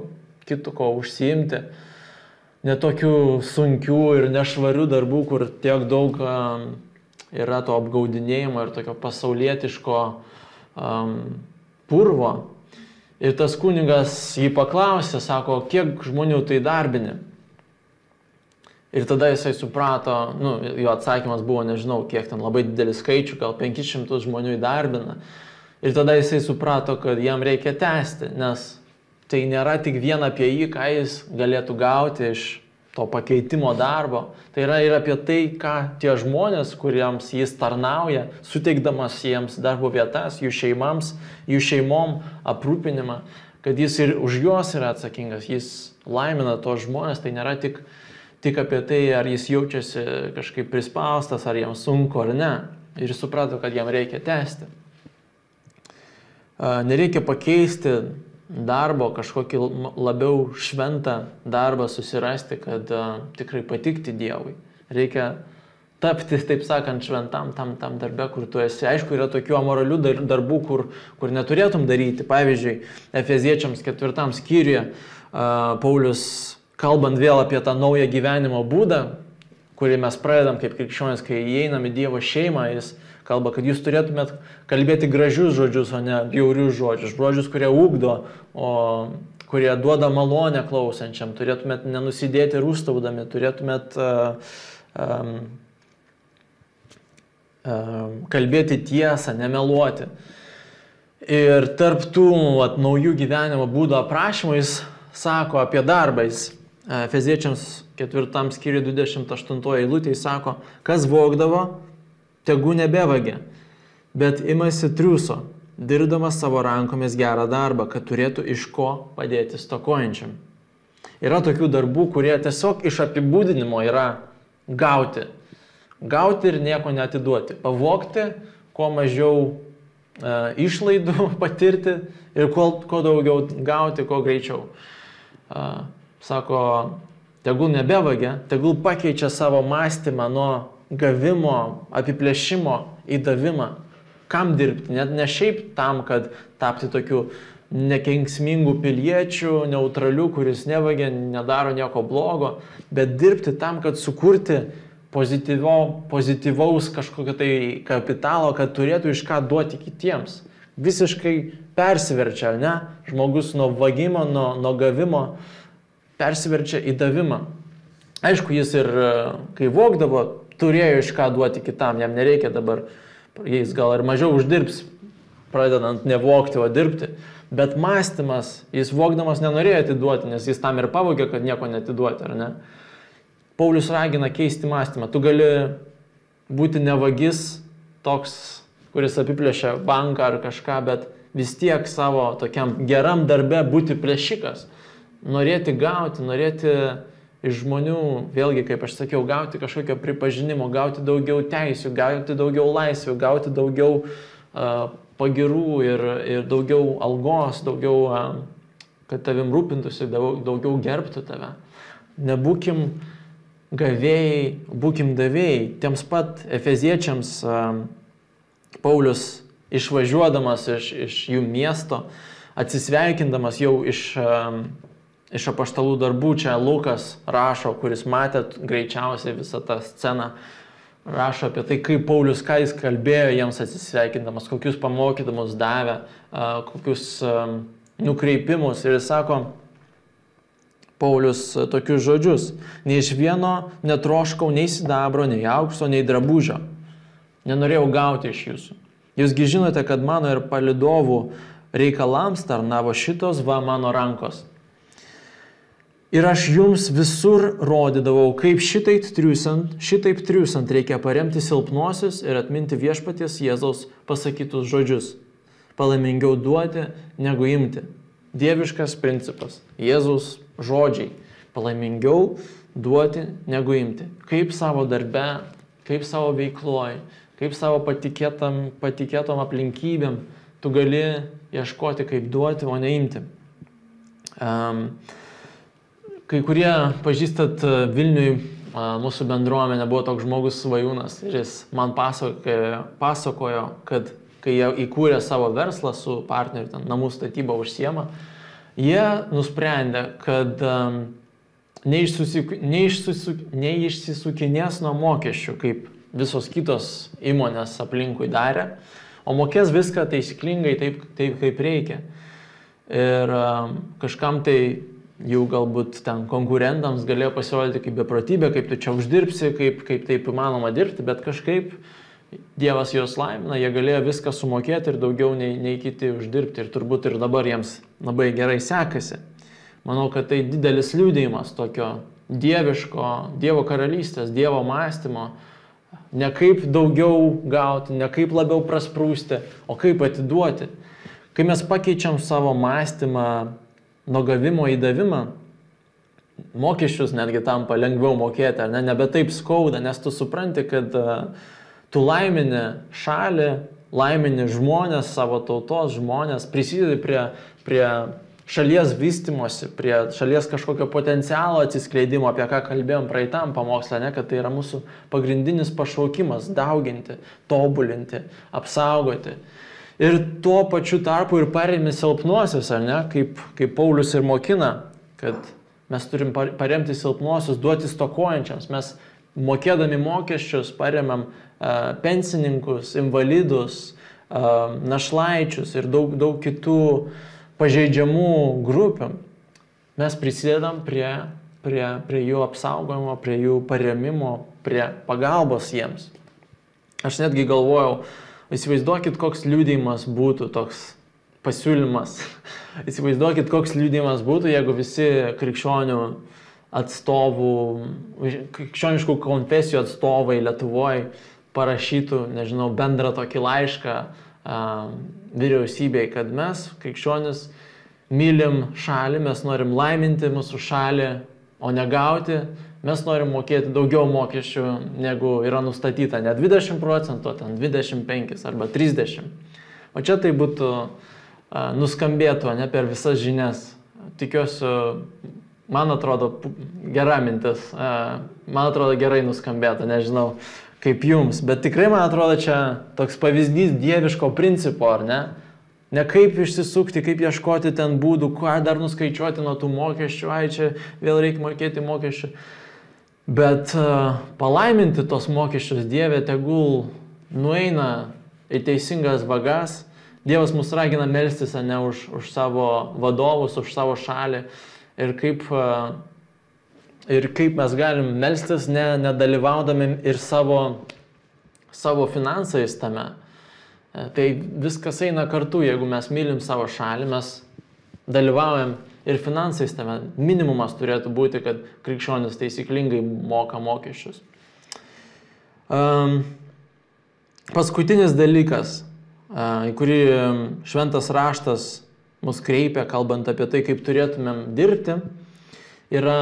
kito 0.49 0.73
užsiimti 0.73 1.63
netokių 2.67 3.39
sunkių 3.45 4.01
ir 4.19 4.29
nešvarių 4.33 4.87
darbų, 4.91 5.23
kur 5.29 5.45
tiek 5.63 5.85
daug 5.89 6.17
yra 7.31 7.61
to 7.65 7.75
apgaudinėjimo 7.77 8.63
ir 8.65 8.73
tokio 8.75 8.95
pasaulietiško 8.97 9.99
um, 10.09 11.15
purvo. 11.89 12.33
Ir 13.19 13.35
tas 13.35 13.57
kunigas 13.59 14.13
jį 14.39 14.53
paklausė, 14.55 15.19
sako, 15.23 15.59
kiek 15.71 15.99
žmonių 16.07 16.39
tai 16.47 16.61
darbini. 16.63 17.17
Ir 18.95 19.05
tada 19.05 19.27
jisai 19.29 19.51
suprato, 19.53 20.15
nu, 20.39 20.55
jo 20.79 20.89
atsakymas 20.89 21.43
buvo, 21.45 21.61
nežinau, 21.67 22.01
kiek 22.09 22.25
ten 22.31 22.41
labai 22.41 22.63
didelis 22.65 23.03
skaičių, 23.03 23.37
gal 23.37 23.53
500 23.59 24.23
žmonių 24.23 24.55
įdarbina. 24.55 25.19
Ir 25.85 25.93
tada 25.93 26.15
jisai 26.17 26.39
suprato, 26.41 26.95
kad 26.99 27.19
jam 27.21 27.43
reikia 27.45 27.75
tęsti, 27.77 28.31
nes 28.39 28.78
tai 29.29 29.45
nėra 29.49 29.77
tik 29.83 29.99
vien 30.01 30.23
apie 30.25 30.49
jį, 30.49 30.71
ką 30.73 30.87
jis 30.97 31.21
galėtų 31.29 31.75
gauti 31.77 32.31
iš 32.33 32.47
to 32.95 33.05
pakeitimo 33.07 33.71
darbo. 33.77 34.31
Tai 34.55 34.63
yra 34.65 34.79
ir 34.81 34.95
apie 34.97 35.15
tai, 35.25 35.41
ką 35.61 35.75
tie 36.01 36.15
žmonės, 36.17 36.73
kuriems 36.79 37.29
jis 37.37 37.53
tarnauja, 37.59 38.27
suteikdamas 38.43 39.19
jiems 39.23 39.59
darbo 39.61 39.91
vietas, 39.93 40.41
jų 40.41 40.51
šeimams, 40.51 41.13
jų 41.47 41.61
šeimom 41.61 42.17
aprūpinimą, 42.49 43.21
kad 43.65 43.79
jis 43.79 43.99
ir 44.01 44.15
už 44.17 44.39
juos 44.41 44.73
yra 44.75 44.95
atsakingas, 44.95 45.45
jis 45.51 45.69
laimina 46.09 46.57
tos 46.63 46.87
žmonės, 46.87 47.21
tai 47.21 47.35
nėra 47.35 47.53
tik, 47.61 47.83
tik 48.41 48.57
apie 48.57 48.81
tai, 48.89 49.03
ar 49.13 49.29
jis 49.29 49.45
jaučiasi 49.53 50.05
kažkaip 50.35 50.71
prispaustas, 50.73 51.45
ar 51.45 51.59
jam 51.59 51.77
sunku 51.77 52.25
ar 52.25 52.33
ne. 52.33 52.53
Ir 52.99 53.13
suprato, 53.15 53.61
kad 53.61 53.75
jam 53.77 53.87
reikia 53.87 54.19
tęsti. 54.19 54.65
Nereikia 56.59 57.21
pakeisti 57.23 57.93
darbo, 58.49 59.11
kažkokį 59.13 59.61
labiau 59.93 60.49
šventą 60.57 61.29
darbą 61.45 61.85
susirasti, 61.91 62.57
kad 62.57 62.89
uh, 62.89 63.21
tikrai 63.37 63.61
patikti 63.65 64.13
Dievui. 64.17 64.55
Reikia 64.89 65.29
tapti, 66.01 66.39
taip 66.41 66.63
sakant, 66.65 67.05
šventam 67.05 67.53
tam, 67.53 67.75
tam 67.77 67.99
darbe, 68.01 68.25
kur 68.33 68.47
tu 68.49 68.63
esi. 68.63 68.87
Aišku, 68.89 69.13
yra 69.13 69.29
tokių 69.29 69.59
amoralių 69.59 69.99
darbų, 70.25 70.59
kur, 70.65 70.85
kur 71.21 71.33
neturėtum 71.35 71.85
daryti. 71.89 72.25
Pavyzdžiui, 72.25 72.75
Efeziečiams 73.21 73.85
ketvirtam 73.85 74.33
skyriuje 74.33 74.87
uh, 74.89 75.77
Paulius, 75.83 76.23
kalbant 76.79 77.21
vėl 77.21 77.43
apie 77.43 77.61
tą 77.61 77.77
naują 77.77 78.09
gyvenimo 78.09 78.63
būdą, 78.65 79.03
kurį 79.79 79.99
mes 80.03 80.17
pradedam 80.19 80.59
kaip 80.59 80.75
krikščionis, 80.77 81.23
kai 81.23 81.39
įeinam 81.39 81.87
į 81.87 81.93
Dievo 81.95 82.19
šeimą, 82.23 82.67
jis 82.75 82.93
kalba, 83.27 83.53
kad 83.55 83.67
jūs 83.67 83.79
turėtumėt 83.85 84.33
kalbėti 84.69 85.09
gražius 85.11 85.55
žodžius, 85.57 85.93
o 85.95 86.01
ne 86.03 86.23
bjaurius 86.31 86.75
žodžius, 86.77 87.15
žodžius, 87.15 87.49
kurie 87.53 87.69
ūkdo, 87.69 88.15
o 88.57 88.71
kurie 89.49 89.71
duoda 89.81 90.09
malonę 90.13 90.63
klausančiam, 90.69 91.31
turėtumėt 91.37 91.87
nenusidėti 91.89 92.61
rūstaudami, 92.61 93.25
turėtumėt 93.29 93.97
uh, 93.97 94.51
um, 94.93 95.31
um, 97.63 98.19
kalbėti 98.29 98.81
tiesą, 98.91 99.33
nemeluoti. 99.37 100.09
Ir 101.29 101.71
tarp 101.77 102.05
tų 102.15 102.29
at, 102.65 102.77
naujų 102.81 103.13
gyvenimo 103.19 103.65
būdo 103.69 103.97
aprašymų 103.99 104.55
jis 104.57 104.79
sako 105.13 105.59
apie 105.61 105.83
darbą. 105.85 106.25
Jis 106.29 106.47
Feziečiams 107.11 107.63
4 107.99 108.55
skyriui 108.55 108.83
28 108.87 109.75
eilutė 109.79 110.15
sako, 110.15 110.57
kas 110.87 111.07
vokdavo, 111.09 111.79
tegu 112.47 112.73
nebevagia, 112.73 113.39
bet 114.17 114.41
imasi 114.41 114.89
triuso, 114.95 115.43
dirbdamas 115.77 116.39
savo 116.39 116.61
rankomis 116.65 117.15
gerą 117.19 117.47
darbą, 117.51 117.87
kad 117.91 118.07
turėtų 118.09 118.45
iš 118.55 118.67
ko 118.75 118.89
padėti 119.15 119.59
stokojančiam. 119.59 120.33
Yra 121.23 121.39
tokių 121.43 121.67
darbų, 121.71 122.09
kurie 122.15 122.35
tiesiog 122.39 122.85
iš 122.87 123.01
apibūdinimo 123.05 123.81
yra 123.83 124.07
gauti. 124.67 125.25
Gauti 125.99 126.51
ir 126.51 126.59
nieko 126.63 126.93
netiduoti. 126.95 127.57
Pavokti, 127.59 128.29
kuo 128.75 128.87
mažiau 128.95 129.41
e, 129.49 130.33
išlaidų 130.63 131.29
patirti 131.41 131.97
ir 132.35 132.51
kuo, 132.55 132.71
kuo 132.87 133.01
daugiau 133.03 133.43
gauti, 133.67 134.07
kuo 134.07 134.21
greičiau. 134.23 134.65
E, 135.51 135.65
sako, 136.23 136.61
tegul 137.49 137.73
nebevagia, 137.73 138.37
tegul 138.49 138.77
pakeičia 138.77 139.29
savo 139.33 139.63
mąstymą 139.65 140.29
nuo 140.29 140.49
gavimo, 140.93 141.87
apiplėšimo 141.89 142.75
į 143.09 143.23
davimą. 143.25 143.69
Kam 144.29 144.53
dirbti? 144.59 144.93
Net 144.93 145.09
ne 145.17 145.25
šiaip 145.25 145.71
tam, 145.77 146.03
kad 146.05 146.29
tapti 146.61 146.91
tokiu 146.93 147.31
nekenksmingų 147.73 148.75
piliečių, 148.83 149.63
neutralių, 149.69 150.27
kuris 150.35 150.67
nevagia, 150.69 151.09
nedaro 151.09 151.73
nieko 151.73 152.05
blogo, 152.05 152.59
bet 152.93 153.17
dirbti 153.17 153.55
tam, 153.57 153.81
kad 153.81 153.97
sukurti 153.97 154.61
pozityvo, 155.13 156.05
pozityvaus 156.09 156.91
kažkokio 156.93 157.33
tai 157.37 157.51
kapitalo, 157.85 158.53
kad 158.57 158.77
turėtų 158.77 159.15
iš 159.15 159.25
ką 159.25 159.41
duoti 159.49 159.81
kitiems. 159.81 160.43
Visiškai 160.77 161.35
persiverčia, 161.77 162.53
ne? 162.61 162.75
Žmogus 163.09 163.55
nuo 163.57 163.71
vagimo, 163.73 164.21
nuo, 164.29 164.53
nuo 164.61 164.77
gavimo 164.77 165.23
persiverčia 166.19 166.81
į 166.83 166.95
davimą. 166.99 167.43
Aišku, 168.25 168.51
jis 168.51 168.73
ir 168.75 168.89
kai 169.55 169.69
vokdavo, 169.71 170.23
turėjo 170.59 170.99
iš 170.99 171.11
ką 171.15 171.29
duoti 171.35 171.63
kitam, 171.63 172.01
jam 172.03 172.15
nereikia 172.17 172.51
dabar, 172.51 172.83
jais 173.47 173.71
gal 173.75 173.95
ir 173.95 174.03
mažiau 174.03 174.33
uždirbs, 174.35 174.81
pradedant 175.53 176.03
nevokti, 176.07 176.59
o 176.59 176.67
dirbti. 176.67 177.13
Bet 177.49 177.77
mąstymas, 177.79 178.59
jis 178.75 178.91
vokdamas 178.93 179.39
nenorėjo 179.41 179.85
atiduoti, 179.85 180.29
nes 180.29 180.43
jis 180.45 180.59
tam 180.61 180.77
ir 180.77 180.89
pavogė, 180.93 181.29
kad 181.31 181.45
nieko 181.45 181.69
netiduoti, 181.71 182.27
ar 182.27 182.35
ne? 182.37 182.49
Paulius 183.57 183.89
ragina 183.91 184.29
keisti 184.31 184.69
mąstymą. 184.69 185.09
Tu 185.11 185.21
gali 185.23 185.47
būti 186.51 186.81
nevagis 186.83 187.59
toks, 188.05 188.35
kuris 188.93 189.17
apiplėšia 189.21 189.73
banką 189.87 190.27
ar 190.27 190.37
kažką, 190.43 190.77
bet 190.85 191.07
vis 191.33 191.55
tiek 191.57 191.87
savo 191.89 192.27
tokiam 192.39 192.75
geram 192.89 193.25
darbe 193.29 193.63
būti 193.65 193.97
plėšikas. 193.99 194.67
Norėti 195.19 195.73
gauti, 195.75 196.23
norėti 196.23 196.73
iš 197.43 197.61
žmonių, 197.63 198.31
vėlgi, 198.35 198.65
kaip 198.67 198.83
aš 198.83 198.97
sakiau, 198.99 199.21
gauti 199.27 199.59
kažkokio 199.59 199.95
pripažinimo, 199.99 200.67
gauti 200.71 201.03
daugiau 201.03 201.43
teisių, 201.47 201.91
gauti 201.95 202.35
daugiau 202.39 202.67
laisvių, 202.75 203.15
gauti 203.19 203.51
daugiau 203.55 204.01
uh, 204.03 204.89
pagirų 205.19 205.79
ir, 205.87 206.03
ir 206.35 206.47
daugiau 206.51 206.97
algos, 207.03 207.61
daugiau, 207.67 208.01
uh, 208.07 208.89
kad 209.11 209.23
tavim 209.27 209.53
rūpintųsi, 209.55 210.07
daug, 210.11 210.41
daugiau 210.47 210.79
gerbtų 210.83 211.23
tave. 211.27 211.53
Nebūkim 212.19 212.83
gavėjai, 213.75 214.43
būkim 214.67 215.13
davėjai. 215.19 215.61
Tiems 215.83 216.03
pat 216.07 216.43
efeziečiams 216.47 217.37
uh, 217.47 217.83
Paulius 218.83 219.41
išvažiuodamas 219.71 220.67
iš, 220.75 220.91
iš 221.07 221.23
jų 221.35 221.43
miesto, 221.47 222.05
atsisveikindamas 222.59 223.59
jau 223.63 223.79
iš 223.87 224.11
uh, 224.19 224.63
iš 225.35 225.49
apaštalų 225.51 225.97
darbų 226.01 226.33
čia 226.41 226.55
Lukas 226.57 227.13
rašo, 227.29 227.75
kuris 227.77 228.05
matėt 228.09 228.57
greičiausiai 228.65 229.35
visą 229.37 229.61
tą 229.65 229.79
sceną, 229.85 230.31
rašo 231.09 231.49
apie 231.49 231.63
tai, 231.65 231.77
kaip 231.85 232.05
Paulius, 232.09 232.41
ką 232.45 232.59
jis 232.63 232.73
kalbėjo 232.77 233.31
jiems 233.37 233.61
atsisveikindamas, 233.63 234.49
kokius 234.49 234.77
pamokydamus 234.81 235.55
davė, 235.59 236.01
kokius 236.69 237.19
nukreipimus. 238.01 238.83
Ir 238.85 238.97
jis 238.97 239.09
sako, 239.09 239.39
Paulius 240.99 241.53
tokius 241.71 242.03
žodžius, 242.03 242.49
nei 242.83 242.99
iš 242.99 243.13
vieno 243.15 243.71
netroškau 243.87 244.49
nei 244.51 244.67
sidabro, 244.67 245.23
nei 245.31 245.45
aukso, 245.47 245.87
nei 245.87 246.03
drabužio. 246.03 246.59
Nenorėjau 247.47 247.85
gauti 247.93 248.33
iš 248.33 248.41
jūsų. 248.49 248.75
Jūsgi 249.19 249.47
žinote, 249.55 249.81
kad 249.87 250.03
mano 250.03 250.27
ir 250.33 250.43
palidovų 250.51 251.21
reikalams 251.75 252.43
tarnavo 252.47 252.91
šitos 252.91 253.39
va 253.47 253.61
mano 253.63 253.93
rankos. 253.95 254.43
Ir 256.09 256.25
aš 256.25 256.47
jums 256.49 256.87
visur 256.89 257.43
rodydavau, 257.61 258.31
kaip 258.33 258.63
šitaip 258.65 259.05
triusant, 259.13 259.75
šitaip 259.77 260.23
triusant 260.25 260.71
reikia 260.73 260.97
paremti 260.97 261.37
silpnuosius 261.45 262.23
ir 262.25 262.39
atminti 262.39 262.79
viešpaties 262.81 263.35
Jėzaus 263.45 263.83
pasakytus 264.09 264.65
žodžius. 264.71 265.11
Palaimingiau 265.77 266.33
duoti, 266.33 266.87
negu 267.21 267.45
imti. 267.45 267.85
Dieviškas 268.33 268.97
principas. 268.97 269.59
Jėzaus 269.77 270.39
žodžiai. 270.57 271.11
Palaimingiau 271.53 272.39
duoti, 272.73 273.27
negu 273.45 273.77
imti. 273.77 274.09
Kaip 274.25 274.49
savo 274.57 274.87
darbe, 274.89 275.27
kaip 275.85 276.09
savo 276.09 276.33
veikloj, 276.41 276.97
kaip 277.37 277.53
savo 277.53 277.83
patikėtam, 277.85 278.71
patikėtom 278.81 279.45
aplinkybėm 279.45 280.23
tu 280.59 280.73
gali 280.73 281.05
ieškoti, 281.53 282.09
kaip 282.09 282.33
duoti, 282.33 282.65
o 282.65 282.81
neimti. 282.81 283.21
Um, 284.41 284.87
kai 286.29 286.41
kurie 286.45 286.69
pažįstat 287.05 287.63
e, 287.65 287.75
Vilniui, 287.93 288.39
mūsų 288.69 289.25
bendruomenė 289.29 289.85
buvo 289.89 290.03
toks 290.05 290.23
žmogus 290.23 290.61
svajūnas 290.61 291.23
ir 291.25 291.33
jis 291.39 291.51
man 291.75 291.93
pasakojo, 291.97 292.83
pasakojo 293.01 293.63
kad 293.89 294.03
kai 294.43 294.53
jie 294.55 294.67
įkūrė 294.85 295.19
savo 295.25 295.47
verslą 295.55 295.93
su 295.97 296.13
partneriu, 296.27 296.69
ten 296.71 296.81
namų 296.87 297.09
statybą 297.11 297.53
užsiema, 297.59 298.03
jie 298.79 299.25
nusprendė, 299.33 300.03
kad 300.23 300.61
um, 300.63 300.99
neišsisukinės 301.89 304.81
nuo 304.85 304.93
mokesčių, 305.01 305.53
kaip 305.59 305.77
visos 306.15 306.49
kitos 306.51 307.09
įmonės 307.19 307.79
aplinkui 307.83 308.27
darė, 308.31 308.65
o 309.25 309.33
mokės 309.37 309.71
viską 309.73 310.05
taisyklingai 310.13 310.75
taip, 310.79 310.95
taip 311.17 311.39
kaip 311.41 311.59
reikia. 311.61 311.97
Ir 312.89 313.29
um, 313.29 313.77
kažkam 314.01 314.43
tai 314.45 314.59
jau 315.27 315.45
galbūt 315.49 316.01
ten 316.05 316.25
konkurentams 316.31 317.05
galėjo 317.07 317.33
pasirodyti 317.35 317.81
kaip 317.87 317.97
beprotybė, 317.99 318.51
kaip 318.55 318.69
tu 318.69 318.77
čia 318.79 318.93
uždirbsi, 318.95 319.51
kaip, 319.57 319.83
kaip 319.87 320.05
taip 320.07 320.29
įmanoma 320.31 320.71
dirbti, 320.75 321.05
bet 321.05 321.25
kažkaip 321.25 321.73
Dievas 322.61 322.91
juos 322.93 323.15
laimina, 323.17 323.55
jie 323.57 323.71
galėjo 323.73 324.03
viską 324.05 324.29
sumokėti 324.37 324.91
ir 324.91 324.99
daugiau 325.01 325.31
nei, 325.33 325.55
nei 325.57 325.79
kiti 325.81 326.11
uždirbti 326.13 326.61
ir 326.61 326.67
turbūt 326.69 327.07
ir 327.09 327.15
dabar 327.17 327.47
jiems 327.49 327.79
labai 328.05 328.27
gerai 328.37 328.59
sekasi. 328.61 329.17
Manau, 329.81 330.11
kad 330.13 330.27
tai 330.29 330.43
didelis 330.45 330.91
liūdėjimas 330.93 331.55
tokio 331.57 332.03
dieviško, 332.29 333.07
Dievo 333.41 333.63
karalystės, 333.65 334.29
Dievo 334.35 334.61
mąstymo, 334.67 335.31
Ne 336.11 336.31
kaip 336.33 336.63
daugiau 336.73 337.37
gauti, 337.45 337.93
ne 337.93 338.07
kaip 338.09 338.33
labiau 338.33 338.63
prasprūsti, 338.65 339.43
o 339.69 339.75
kaip 339.77 340.01
atiduoti. 340.01 340.65
Kai 341.37 341.45
mes 341.45 341.61
pakeičiam 341.65 342.17
savo 342.21 342.55
mąstymą 342.57 343.25
nuo 344.09 344.23
gavimo 344.27 344.65
į 344.69 344.79
davimą, 344.81 345.21
mokesčius 346.59 347.13
netgi 347.15 347.43
tampa 347.45 347.77
lengviau 347.77 348.15
mokėti, 348.19 348.63
ar 348.63 348.71
ne, 348.73 348.81
nebe 348.89 349.07
taip 349.11 349.31
skauda, 349.35 349.81
nes 349.83 349.99
tu 350.01 350.11
supranti, 350.13 350.63
kad 350.67 350.95
uh, 350.97 351.27
tu 351.93 352.01
laimini 352.05 352.63
šalį, 353.03 353.49
laimini 353.95 354.47
žmonės, 354.49 355.13
savo 355.15 355.41
tautos 355.45 355.95
žmonės, 355.97 356.47
prisidedi 356.49 356.99
prie, 357.01 357.21
prie 357.65 357.85
šalies 358.49 358.95
vystimosi, 358.97 359.69
prie 359.77 359.93
šalies 360.15 360.49
kažkokio 360.49 360.89
potencialo 360.89 361.61
atsiskleidimo, 361.65 362.29
apie 362.29 362.45
ką 362.49 362.61
kalbėjom 362.69 363.09
praeitam 363.09 363.53
pamokslę, 363.57 364.01
ne, 364.01 364.13
kad 364.15 364.29
tai 364.29 364.41
yra 364.41 364.51
mūsų 364.53 364.81
pagrindinis 365.13 365.73
pašaukimas- 365.77 366.49
dauginti, 366.59 367.19
tobulinti, 367.49 368.23
apsaugoti. 368.53 369.35
Ir 369.99 370.19
tuo 370.43 370.63
pačiu 370.71 371.01
tarpu 371.03 371.41
ir 371.41 371.49
paremi 371.51 371.91
silpnuosius, 371.95 372.71
ar 372.71 372.83
ne, 372.85 372.99
kaip, 373.11 373.39
kaip 373.59 373.75
Paulius 373.75 374.13
ir 374.15 374.23
mokina, 374.23 374.71
kad 375.19 375.35
mes 375.91 376.05
turim 376.07 376.31
paremti 376.33 376.95
silpnuosius, 376.95 377.59
duoti 377.59 377.89
stokojančiams. 377.91 378.69
Mes 378.71 378.93
mokėdami 379.35 379.99
mokesčius 379.99 380.71
paremam 380.77 381.27
uh, 381.27 381.97
pensininkus, 382.03 382.93
invalidus, 382.99 383.81
uh, 384.31 384.77
našlaičius 384.87 385.75
ir 385.75 385.91
daug, 385.91 386.15
daug 386.21 386.39
kitų 386.43 386.79
uh, 386.93 387.27
pažeidžiamų 387.59 388.63
grupių, 388.63 389.11
mes 389.99 390.15
prisidedam 390.19 390.81
prie, 390.87 391.09
prie, 391.65 391.83
prie 392.07 392.23
jų 392.23 392.45
apsaugojimo, 392.47 393.17
prie 393.19 393.35
jų 393.43 393.59
paremimo, 393.67 394.31
prie 394.63 394.85
pagalbos 395.07 395.73
jiems. 395.75 396.07
Aš 397.03 397.19
netgi 397.23 397.45
galvojau, 397.47 398.01
įsivaizduokit, 398.53 399.17
koks 399.19 399.45
liūdėjimas 399.47 400.07
būtų 400.09 400.49
toks 400.53 400.81
pasiūlymas. 401.45 402.17
įsivaizduokit, 402.89 403.49
koks 403.51 403.75
liūdėjimas 403.77 404.23
būtų, 404.25 404.51
jeigu 404.53 404.75
visi 404.77 405.09
krikščionių 405.39 405.99
atstovų, 406.79 407.53
krikščioniškų 408.55 409.15
konfesijų 409.23 409.83
atstovai 409.83 410.39
Lietuvoje 410.43 411.07
parašytų, 411.57 412.25
nežinau, 412.35 412.69
bendrą 412.77 413.13
tokį 413.17 413.41
laišką 413.41 413.95
vyriausybei, 415.39 416.09
kad 416.13 416.29
mes, 416.33 416.67
krikščionis, 416.81 417.47
mylim 418.13 418.69
šalį, 418.77 419.21
mes 419.25 419.43
norim 419.45 419.73
laiminti 419.77 420.29
mūsų 420.33 420.61
šalį, 420.65 421.09
o 421.59 421.73
ne 421.75 421.85
gauti, 421.89 422.39
mes 422.85 423.01
norim 423.05 423.33
mokėti 423.35 423.73
daugiau 423.75 424.05
mokesčių, 424.09 424.65
negu 425.01 425.39
yra 425.47 425.59
nustatyta, 425.65 426.21
ne 426.23 426.35
20 426.37 426.79
procentų, 426.79 427.35
ten 427.41 427.57
25 427.59 428.45
arba 428.47 428.69
30. 428.71 429.27
O 429.97 430.03
čia 430.05 430.19
tai 430.21 430.31
būtų 430.37 430.69
nuskambėtų, 431.79 432.53
ne 432.59 432.69
per 432.71 432.87
visas 432.89 433.19
žinias. 433.19 433.65
Tikiuosi, 434.19 434.69
man 435.71 435.91
atrodo, 435.91 436.31
gera 436.93 437.19
mintis, 437.23 437.69
man 437.75 438.69
atrodo 438.69 438.95
gerai 438.99 439.21
nuskambėtų, 439.27 439.87
nežinau 439.89 440.33
kaip 440.83 441.03
jums. 441.03 441.41
Bet 441.43 441.63
tikrai, 441.65 441.89
man 441.91 442.05
atrodo, 442.05 442.37
čia 442.39 442.57
toks 442.95 443.19
pavyzdys 443.19 443.75
dieviško 443.81 444.31
principo, 444.37 444.87
ar 444.93 445.03
ne? 445.07 445.19
Ne 445.91 446.05
kaip 446.05 446.37
išsisukti, 446.37 447.01
kaip 447.01 447.21
ieškoti 447.25 447.73
ten 447.75 447.97
būdų, 447.99 448.29
ką 448.37 448.59
dar 448.63 448.77
nuskaičiuoti 448.77 449.41
nuo 449.41 449.55
tų 449.57 449.71
mokesčių, 449.73 450.29
ai 450.29 450.43
čia 450.53 450.71
vėl 451.01 451.17
reikia 451.25 451.41
mokėti 451.41 451.81
mokesčių. 451.81 452.29
Bet 453.29 453.75
uh, 453.77 454.17
palaiminti 454.41 455.05
tos 455.05 455.27
mokesčius 455.29 455.85
Dievė 455.89 456.23
tegul 456.25 456.87
nueina 457.29 458.09
į 458.49 458.63
teisingas 458.65 459.21
vagas. 459.29 459.83
Dievas 460.25 460.51
mus 460.55 460.73
ragina 460.73 461.05
melstis, 461.05 461.53
ne 461.53 461.77
už, 461.85 462.07
už 462.17 462.31
savo 462.33 462.95
vadovus, 462.97 463.57
už 463.61 463.69
savo 463.73 463.93
šalį. 463.99 464.43
Ir 464.99 465.13
kaip 465.19 465.45
uh, 465.53 465.93
ir 467.09 467.29
kaip 467.33 467.57
mes 467.57 467.73
galim 467.75 468.13
melstis, 468.21 468.67
ne, 468.69 468.93
nedalyvaudami 469.01 469.89
ir 470.07 470.17
savo, 470.21 470.59
savo 471.71 472.05
finansais 472.11 472.77
tame. 472.79 473.05
E, 473.93 474.05
tai 474.15 474.27
viskas 474.65 475.01
eina 475.05 475.25
kartu, 475.29 475.63
jeigu 475.65 475.89
mes 475.89 476.09
mylim 476.13 476.39
savo 476.43 476.67
šalį, 476.69 477.09
mes 477.09 477.31
dalyvaujam 478.09 478.75
ir 479.09 479.19
finansais 479.21 479.73
tame. 479.75 479.99
Minimumas 480.21 480.75
turėtų 480.77 481.11
būti, 481.15 481.41
kad 481.45 481.63
krikščionis 481.85 482.37
taisyklingai 482.39 483.01
moka 483.01 483.59
mokesčius. 483.61 484.21
Um, 485.69 486.21
paskutinis 487.53 488.15
dalykas, 488.17 488.79
uh, 489.33 489.69
į 489.69 489.75
kurį 489.77 490.01
šventas 490.69 491.11
raštas 491.13 491.69
mus 492.25 492.41
kreipia, 492.43 492.85
kalbant 492.89 493.29
apie 493.31 493.47
tai, 493.49 493.61
kaip 493.65 493.83
turėtumėm 493.85 494.49
dirbti, 494.57 494.97
yra 495.93 496.19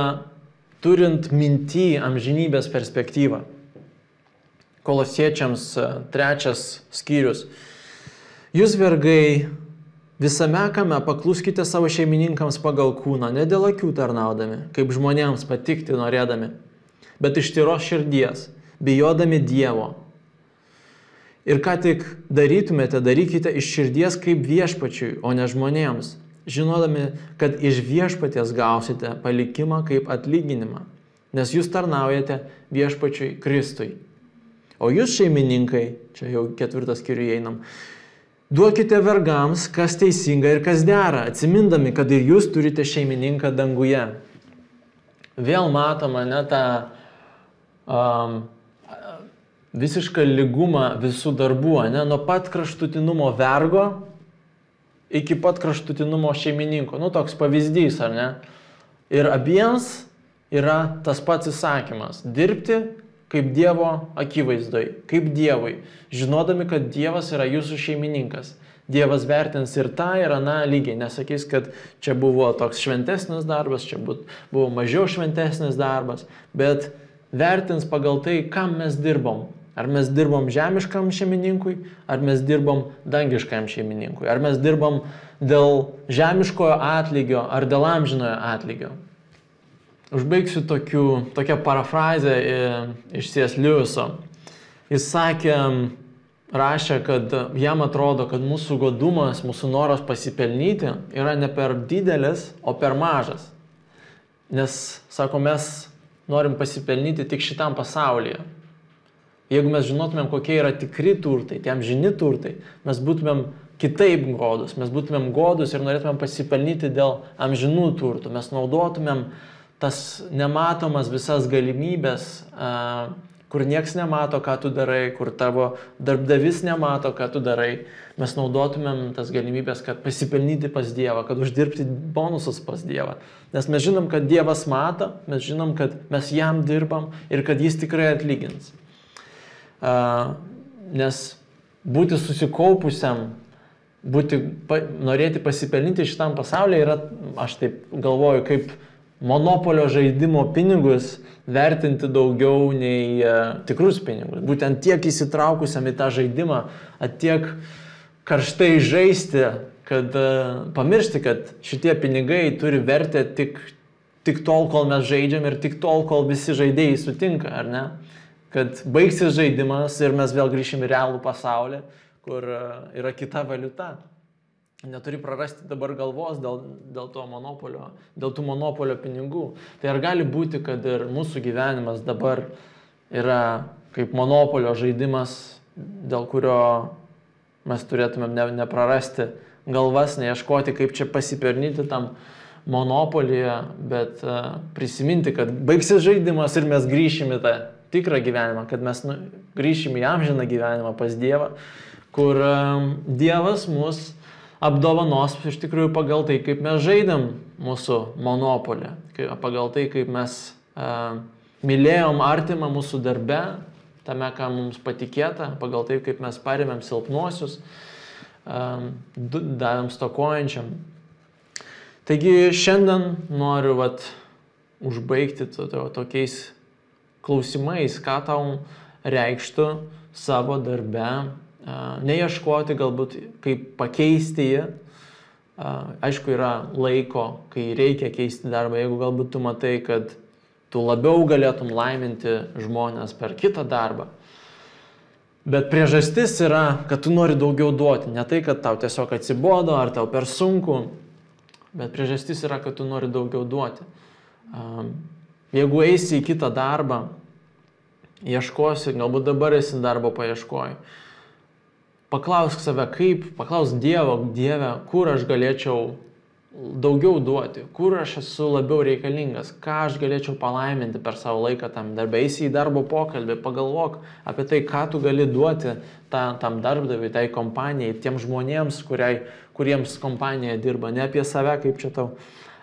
turint 0.84 1.32
minty 1.34 1.95
amžinybės 1.97 2.69
perspektyvą. 2.71 3.41
Kolosiečiams 4.88 5.63
e, 5.76 5.88
trečias 6.13 6.62
skyrius. 6.95 7.43
Jūs 8.56 8.78
vergai 8.80 9.50
visame 10.19 10.65
kame 10.73 10.99
pakluskite 11.06 11.65
savo 11.65 11.89
šeimininkams 11.91 12.60
pagal 12.63 12.93
kūną, 12.97 13.32
ne 13.36 13.45
dėl 13.49 13.69
akių 13.71 13.93
tarnaudami, 13.97 14.67
kaip 14.75 14.91
žmonėms 14.93 15.45
patikti 15.49 15.97
norėdami, 15.97 16.51
bet 17.23 17.38
iš 17.38 17.53
tyros 17.56 17.86
širdies, 17.86 18.47
bijodami 18.84 19.39
Dievo. 19.41 19.95
Ir 21.47 21.62
ką 21.63 21.77
tik 21.80 22.03
darytumėte, 22.27 22.99
darykite 22.99 23.53
iš 23.56 23.69
širdies 23.71 24.17
kaip 24.19 24.41
viešpačiui, 24.43 25.19
o 25.23 25.32
ne 25.32 25.45
žmonėms 25.47 26.17
žinodami, 26.47 27.12
kad 27.38 27.60
iš 27.63 27.82
viešpaties 27.84 28.53
gausite 28.56 29.12
palikimą 29.23 29.84
kaip 29.88 30.08
atlyginimą, 30.12 30.86
nes 31.36 31.51
jūs 31.53 31.69
tarnaujate 31.71 32.39
viešpačiui 32.73 33.36
Kristui. 33.43 33.95
O 34.80 34.89
jūs 34.93 35.15
šeimininkai, 35.17 35.86
čia 36.15 36.32
jau 36.32 36.47
ketvirtas 36.58 37.03
kiriui 37.03 37.34
einam, 37.36 37.62
duokite 38.50 39.00
vergams, 39.04 39.68
kas 39.72 39.98
teisinga 40.00 40.56
ir 40.56 40.64
kas 40.66 40.86
dera, 40.88 41.26
atsimindami, 41.28 41.94
kad 41.96 42.12
ir 42.12 42.26
jūs 42.28 42.50
turite 42.54 42.86
šeimininką 42.88 43.52
danguje. 43.56 44.06
Vėl 45.38 45.70
matoma 45.74 46.24
ne 46.26 46.42
tą 46.50 46.64
um, 47.86 48.38
visišką 49.78 50.26
lygumą 50.26 50.90
visų 51.02 51.36
darbų, 51.38 51.80
ne, 51.94 52.06
nuo 52.08 52.20
pat 52.26 52.50
kraštutinumo 52.54 53.30
vergo 53.38 53.88
iki 55.10 55.38
pat 55.40 55.60
kraštutinumo 55.62 56.34
šeimininko. 56.36 57.00
Nu, 57.00 57.12
toks 57.14 57.36
pavyzdys, 57.38 58.00
ar 58.04 58.16
ne? 58.16 58.28
Ir 59.14 59.30
abiems 59.32 60.08
yra 60.52 60.98
tas 61.06 61.22
pats 61.24 61.48
įsakymas- 61.52 62.24
dirbti 62.38 62.82
kaip 63.32 63.52
Dievo 63.56 63.90
akivaizdoj, 64.20 64.92
kaip 65.10 65.34
Dievui, 65.36 65.82
žinodami, 66.13 66.68
kad 66.70 66.88
Dievas 66.94 67.34
yra 67.36 67.48
jūsų 67.50 67.80
šeimininkas. 67.82 68.54
Dievas 68.88 69.26
vertins 69.28 69.74
ir 69.76 69.90
tą, 69.92 70.13
ir 70.16 70.32
aną 70.32 70.62
lygiai. 70.72 70.96
Nesakys, 70.96 71.44
kad 71.50 71.68
čia 72.00 72.16
buvo 72.16 72.48
toks 72.56 72.80
šventesnis 72.80 73.44
darbas, 73.48 73.84
čia 73.84 74.00
buvo 74.00 74.70
mažiau 74.72 75.10
šventesnis 75.12 75.76
darbas, 75.76 76.24
bet 76.56 76.94
vertins 77.36 77.84
pagal 77.84 78.22
tai, 78.24 78.40
kam 78.48 78.78
mes 78.80 78.96
dirbom. 78.96 79.50
Ar 79.78 79.86
mes 79.92 80.08
dirbom 80.10 80.48
žemiškam 80.50 81.12
šeimininkui, 81.13 81.76
ar 82.10 82.24
mes 82.24 82.40
dirbom 82.42 82.88
dangiškam 83.06 83.68
šeimininkui, 83.70 84.26
ar 84.26 84.40
mes 84.42 84.56
dirbom 84.58 85.04
dėl 85.38 85.92
žemiškojo 86.10 86.80
atlygio, 86.82 87.44
ar 87.44 87.68
dėl 87.70 87.86
amžinojo 87.86 88.40
atlygio. 88.56 88.96
Užbaigsiu 90.12 90.62
tokiu, 90.63 91.26
tokią 91.36 91.58
parafrazę 91.63 92.36
iš 93.12 93.32
C.S. 93.34 93.58
Lewiso. 93.60 94.06
Jis 94.88 95.04
sakė, 95.12 95.58
rašė, 96.56 97.02
kad 97.04 97.34
jam 97.60 97.84
atrodo, 97.84 98.24
kad 98.32 98.39
mūsų 98.39 98.78
godumas, 98.80 99.43
mūsų 99.43 99.67
noras 99.74 100.04
pasipelnyti 100.08 100.93
yra 101.12 101.36
ne 101.36 101.50
per 101.52 101.76
didelis, 101.89 102.54
o 102.63 102.72
per 102.80 102.96
mažas. 102.96 103.50
Nes, 104.48 104.78
sako, 105.12 105.41
mes 105.43 105.89
norim 106.32 106.56
pasipelnyti 106.56 107.28
tik 107.28 107.43
šitam 107.43 107.76
pasaulyje. 107.76 108.39
Jeigu 109.52 109.72
mes 109.72 109.86
žinotumėm, 109.88 110.32
kokie 110.32 110.56
yra 110.60 110.72
tikri 110.76 111.17
turtai, 111.24 111.60
tie 111.63 111.72
amžini 111.72 112.13
turtai, 112.15 112.58
mes 112.88 113.04
būtumėm 113.04 113.46
kitaip 113.80 114.26
godus, 114.39 114.76
mes 114.80 114.91
būtumėm 114.91 115.30
godus 115.36 115.76
ir 115.76 115.84
norėtumėm 115.84 116.20
pasipelnyti 116.20 116.89
dėl 116.96 117.22
amžinų 117.43 117.91
turtų, 118.00 118.32
mes 118.36 118.50
naudotumėm 118.56 119.28
tas 119.82 119.98
nematomas 120.34 121.12
visas 121.13 121.46
galimybės, 121.52 122.28
kur 123.48 123.63
nieks 123.63 123.94
nemato, 123.96 124.40
ką 124.44 124.58
tu 124.63 124.72
darai, 124.74 125.12
kur 125.16 125.30
tavo 125.32 125.68
darbdavis 126.04 126.63
nemato, 126.68 127.13
ką 127.16 127.30
tu 127.36 127.42
darai, 127.44 127.86
mes 128.20 128.34
naudotumėm 128.36 129.13
tas 129.16 129.30
galimybės, 129.32 129.84
kad 129.86 130.02
pasipelnyti 130.04 130.72
pas 130.74 130.90
Dievą, 130.96 131.22
kad 131.28 131.40
uždirbti 131.40 131.86
bonusus 132.16 132.60
pas 132.66 132.82
Dievą. 132.84 133.16
Nes 133.54 133.70
mes 133.72 133.86
žinom, 133.86 134.10
kad 134.12 134.28
Dievas 134.28 134.66
mato, 134.68 135.13
mes 135.30 135.46
žinom, 135.46 135.78
kad 135.78 135.96
mes 136.12 136.34
jam 136.36 136.66
dirbam 136.68 137.13
ir 137.32 137.46
kad 137.48 137.62
jis 137.63 137.80
tikrai 137.80 138.12
atlygins 138.18 138.74
nes 139.82 141.20
būti 141.88 142.18
susikaupusiam, 142.20 143.30
būti, 144.08 144.40
pa, 144.70 144.80
norėti 144.82 145.42
pasipelnyti 145.44 146.08
šitam 146.08 146.36
pasaulyje 146.38 146.84
yra, 146.86 146.98
aš 147.44 147.58
taip 147.62 147.80
galvoju, 147.92 148.44
kaip 148.48 148.72
monopolio 149.19 149.88
žaidimo 149.89 150.43
pinigus 150.53 151.17
vertinti 151.47 152.10
daugiau 152.12 152.71
nei 152.75 153.23
uh, 153.23 153.63
tikrus 153.67 154.01
pinigus. 154.03 154.43
Būtent 154.45 154.82
tiek 154.84 155.03
įsitraukusiam 155.08 155.88
į 155.88 155.95
tą 155.97 156.10
žaidimą, 156.19 156.65
tiek 157.21 157.47
karštai 158.27 158.75
žaisti, 158.84 159.45
kad 159.88 160.15
uh, 160.19 160.67
pamiršti, 160.75 161.23
kad 161.23 161.56
šitie 161.65 161.95
pinigai 162.01 162.51
turi 162.60 162.82
vertę 162.84 163.23
tik, 163.38 163.62
tik 164.27 164.43
tol, 164.43 164.67
kol 164.71 164.89
mes 164.91 165.08
žaidžiam 165.08 165.47
ir 165.47 165.56
tik 165.63 165.80
tol, 165.84 166.03
kol 166.10 166.27
visi 166.27 166.56
žaidėjai 166.58 166.99
sutinka, 167.08 167.53
ar 167.62 167.71
ne? 167.71 167.86
kad 168.53 168.82
baigsis 168.89 169.36
žaidimas 169.36 169.97
ir 170.01 170.15
mes 170.15 170.32
vėl 170.36 170.49
grįšim 170.51 170.86
į 170.86 170.91
realų 170.91 171.19
pasaulį, 171.23 171.82
kur 172.25 172.45
e, 172.47 172.62
yra 172.99 173.12
kita 173.15 173.43
valiuta. 173.47 173.91
Neturi 174.86 175.18
prarasti 175.18 175.66
dabar 175.66 175.96
galvos 175.98 176.38
dėl, 176.38 176.60
dėl, 176.94 177.08
to 177.10 177.24
monopolio, 177.26 177.88
dėl 178.13 178.30
tų 178.38 178.44
monopolio 178.46 178.94
pinigų. 179.02 179.48
Tai 179.82 179.90
ar 179.90 179.98
gali 180.04 180.26
būti, 180.28 180.60
kad 180.62 180.86
ir 180.86 181.08
mūsų 181.10 181.42
gyvenimas 181.42 182.04
dabar 182.06 182.44
yra 183.10 183.40
kaip 183.96 184.13
monopolio 184.13 184.76
žaidimas, 184.78 185.58
dėl 185.78 186.28
kurio 186.30 186.60
mes 187.66 187.86
turėtumėm 187.90 188.36
ne, 188.38 188.46
neprarasti 188.60 189.32
galvas, 189.66 190.20
neieškoti, 190.22 190.76
kaip 190.78 190.94
čia 190.94 191.10
pasipernyti 191.10 191.88
tam 191.90 192.12
monopolyje, 192.70 193.56
bet 193.90 194.22
uh, 194.28 194.60
prisiminti, 194.78 195.34
kad 195.34 195.50
baigsis 195.66 196.06
žaidimas 196.06 196.54
ir 196.60 196.70
mes 196.70 196.86
grįšim 196.86 197.34
į 197.34 197.42
tą 197.42 197.56
tikrą 197.96 198.22
gyvenimą, 198.22 198.68
kad 198.70 198.86
mes 198.86 199.02
nu, 199.10 199.18
grįšim 199.58 199.98
į 199.98 200.06
amžiną 200.06 200.46
gyvenimą 200.46 200.94
pas 201.00 201.18
Dievą, 201.18 201.50
kur 202.13 202.38
um, 202.38 202.92
Dievas 203.08 203.66
mus 203.72 204.12
apdovanos 204.63 205.38
iš 205.48 205.60
tikrųjų 205.62 205.91
pagal 205.96 206.26
tai, 206.28 206.39
kaip 206.46 206.62
mes 206.65 206.82
žaidėm 206.86 207.30
mūsų 207.62 208.00
monopolį, 208.24 208.93
pagal 209.41 209.72
tai, 209.76 209.88
kaip 209.93 210.10
mes 210.12 210.38
uh, 210.78 211.20
mylėjom 211.67 212.22
artimą 212.26 212.70
mūsų 212.74 213.02
darbe, 213.06 213.41
tame, 214.08 214.30
ką 214.34 214.50
mums 214.54 214.80
patikėta, 214.82 215.52
pagal 215.62 215.86
tai, 215.88 216.00
kaip 216.04 216.22
mes 216.24 216.38
paremėm 216.41 216.82
silpnuosius, 216.86 217.58
um, 218.48 218.93
davėm 219.17 219.91
stokojančiam. 219.93 220.72
Taigi 222.08 222.54
šiandien 222.56 223.17
noriu 223.28 223.76
vat, 223.82 224.06
užbaigti 224.80 225.50
to, 225.52 225.65
to, 225.67 225.88
tokiais 225.91 226.38
klausimais, 227.26 227.98
ką 228.00 228.22
tau 228.30 228.43
reikštų 229.04 229.67
savo 230.15 230.56
darbe, 230.63 231.10
neieškoti 232.08 232.77
galbūt 232.80 233.15
kaip 233.43 233.71
pakeisti 233.80 234.49
jį. 234.51 234.65
Aišku, 236.06 236.32
yra 236.36 236.51
laiko, 236.77 237.47
kai 237.53 237.71
reikia 237.77 238.12
keisti 238.13 238.51
darbą, 238.53 238.77
jeigu 238.77 238.99
galbūt 239.01 239.32
tu 239.34 239.41
matai, 239.41 239.80
kad 239.82 240.13
tu 240.69 240.84
labiau 240.86 241.25
galėtum 241.25 241.71
laiminti 241.73 242.36
žmonės 242.62 243.15
per 243.17 243.34
kitą 243.39 243.65
darbą. 243.67 244.06
Bet 245.47 245.69
priežastis 245.71 246.36
yra, 246.43 246.84
kad 246.89 247.06
tu 247.06 247.12
nori 247.15 247.38
daugiau 247.39 247.71
duoti. 247.71 248.12
Ne 248.12 248.25
tai, 248.27 248.41
kad 248.43 248.60
tau 248.62 248.75
tiesiog 248.77 249.13
atsibodo 249.15 249.77
ar 249.80 249.93
tau 249.95 250.10
per 250.12 250.27
sunku, 250.27 250.82
bet 251.71 251.93
priežastis 251.95 252.43
yra, 252.43 252.60
kad 252.60 252.75
tu 252.75 252.86
nori 252.86 253.08
daugiau 253.08 253.45
duoti. 253.47 253.88
Jeigu 255.56 255.82
eisi 255.88 256.19
į 256.19 256.25
kitą 256.27 256.51
darbą, 256.51 257.06
ieškosi, 258.27 258.93
galbūt 258.99 259.30
dabar 259.30 259.56
esi 259.56 259.80
darbo 259.80 260.12
paieškoji, 260.12 260.75
paklausk 262.13 262.62
save, 262.63 262.88
kaip, 262.93 263.32
paklausk 263.38 263.80
Dievo, 263.84 264.20
Dieve, 264.36 264.70
kur 264.91 265.10
aš 265.12 265.26
galėčiau 265.28 265.96
daugiau 266.58 267.20
duoti, 267.22 267.67
kur 267.74 267.93
aš 268.00 268.15
esu 268.24 268.48
labiau 268.50 268.82
reikalingas, 268.86 269.52
ką 269.62 269.76
aš 269.86 270.00
galėčiau 270.02 270.34
palaiminti 270.41 270.98
per 271.04 271.17
savo 271.20 271.43
laiką 271.43 271.70
tam 271.74 271.91
darbę. 271.98 272.24
Eisi 272.24 272.48
į 272.48 272.54
darbo 272.56 272.82
pokalbį, 272.88 273.36
pagalvok 273.43 274.00
apie 274.26 274.46
tai, 274.50 274.63
ką 274.65 274.88
tu 274.93 275.02
gali 275.04 275.28
duoti 275.30 275.76
ta, 276.10 276.32
tam 276.41 276.62
darbdaviui, 276.65 277.12
tai 277.13 277.28
kompanijai, 277.34 278.00
tiem 278.02 278.17
žmonėms, 278.24 278.82
kuriai, 278.88 279.22
kuriems 279.58 280.00
kompanija 280.02 280.58
dirba, 280.62 280.89
ne 280.93 281.06
apie 281.06 281.22
save, 281.28 281.60
kaip 281.62 281.78
čia 281.84 281.93
tau 281.93 282.10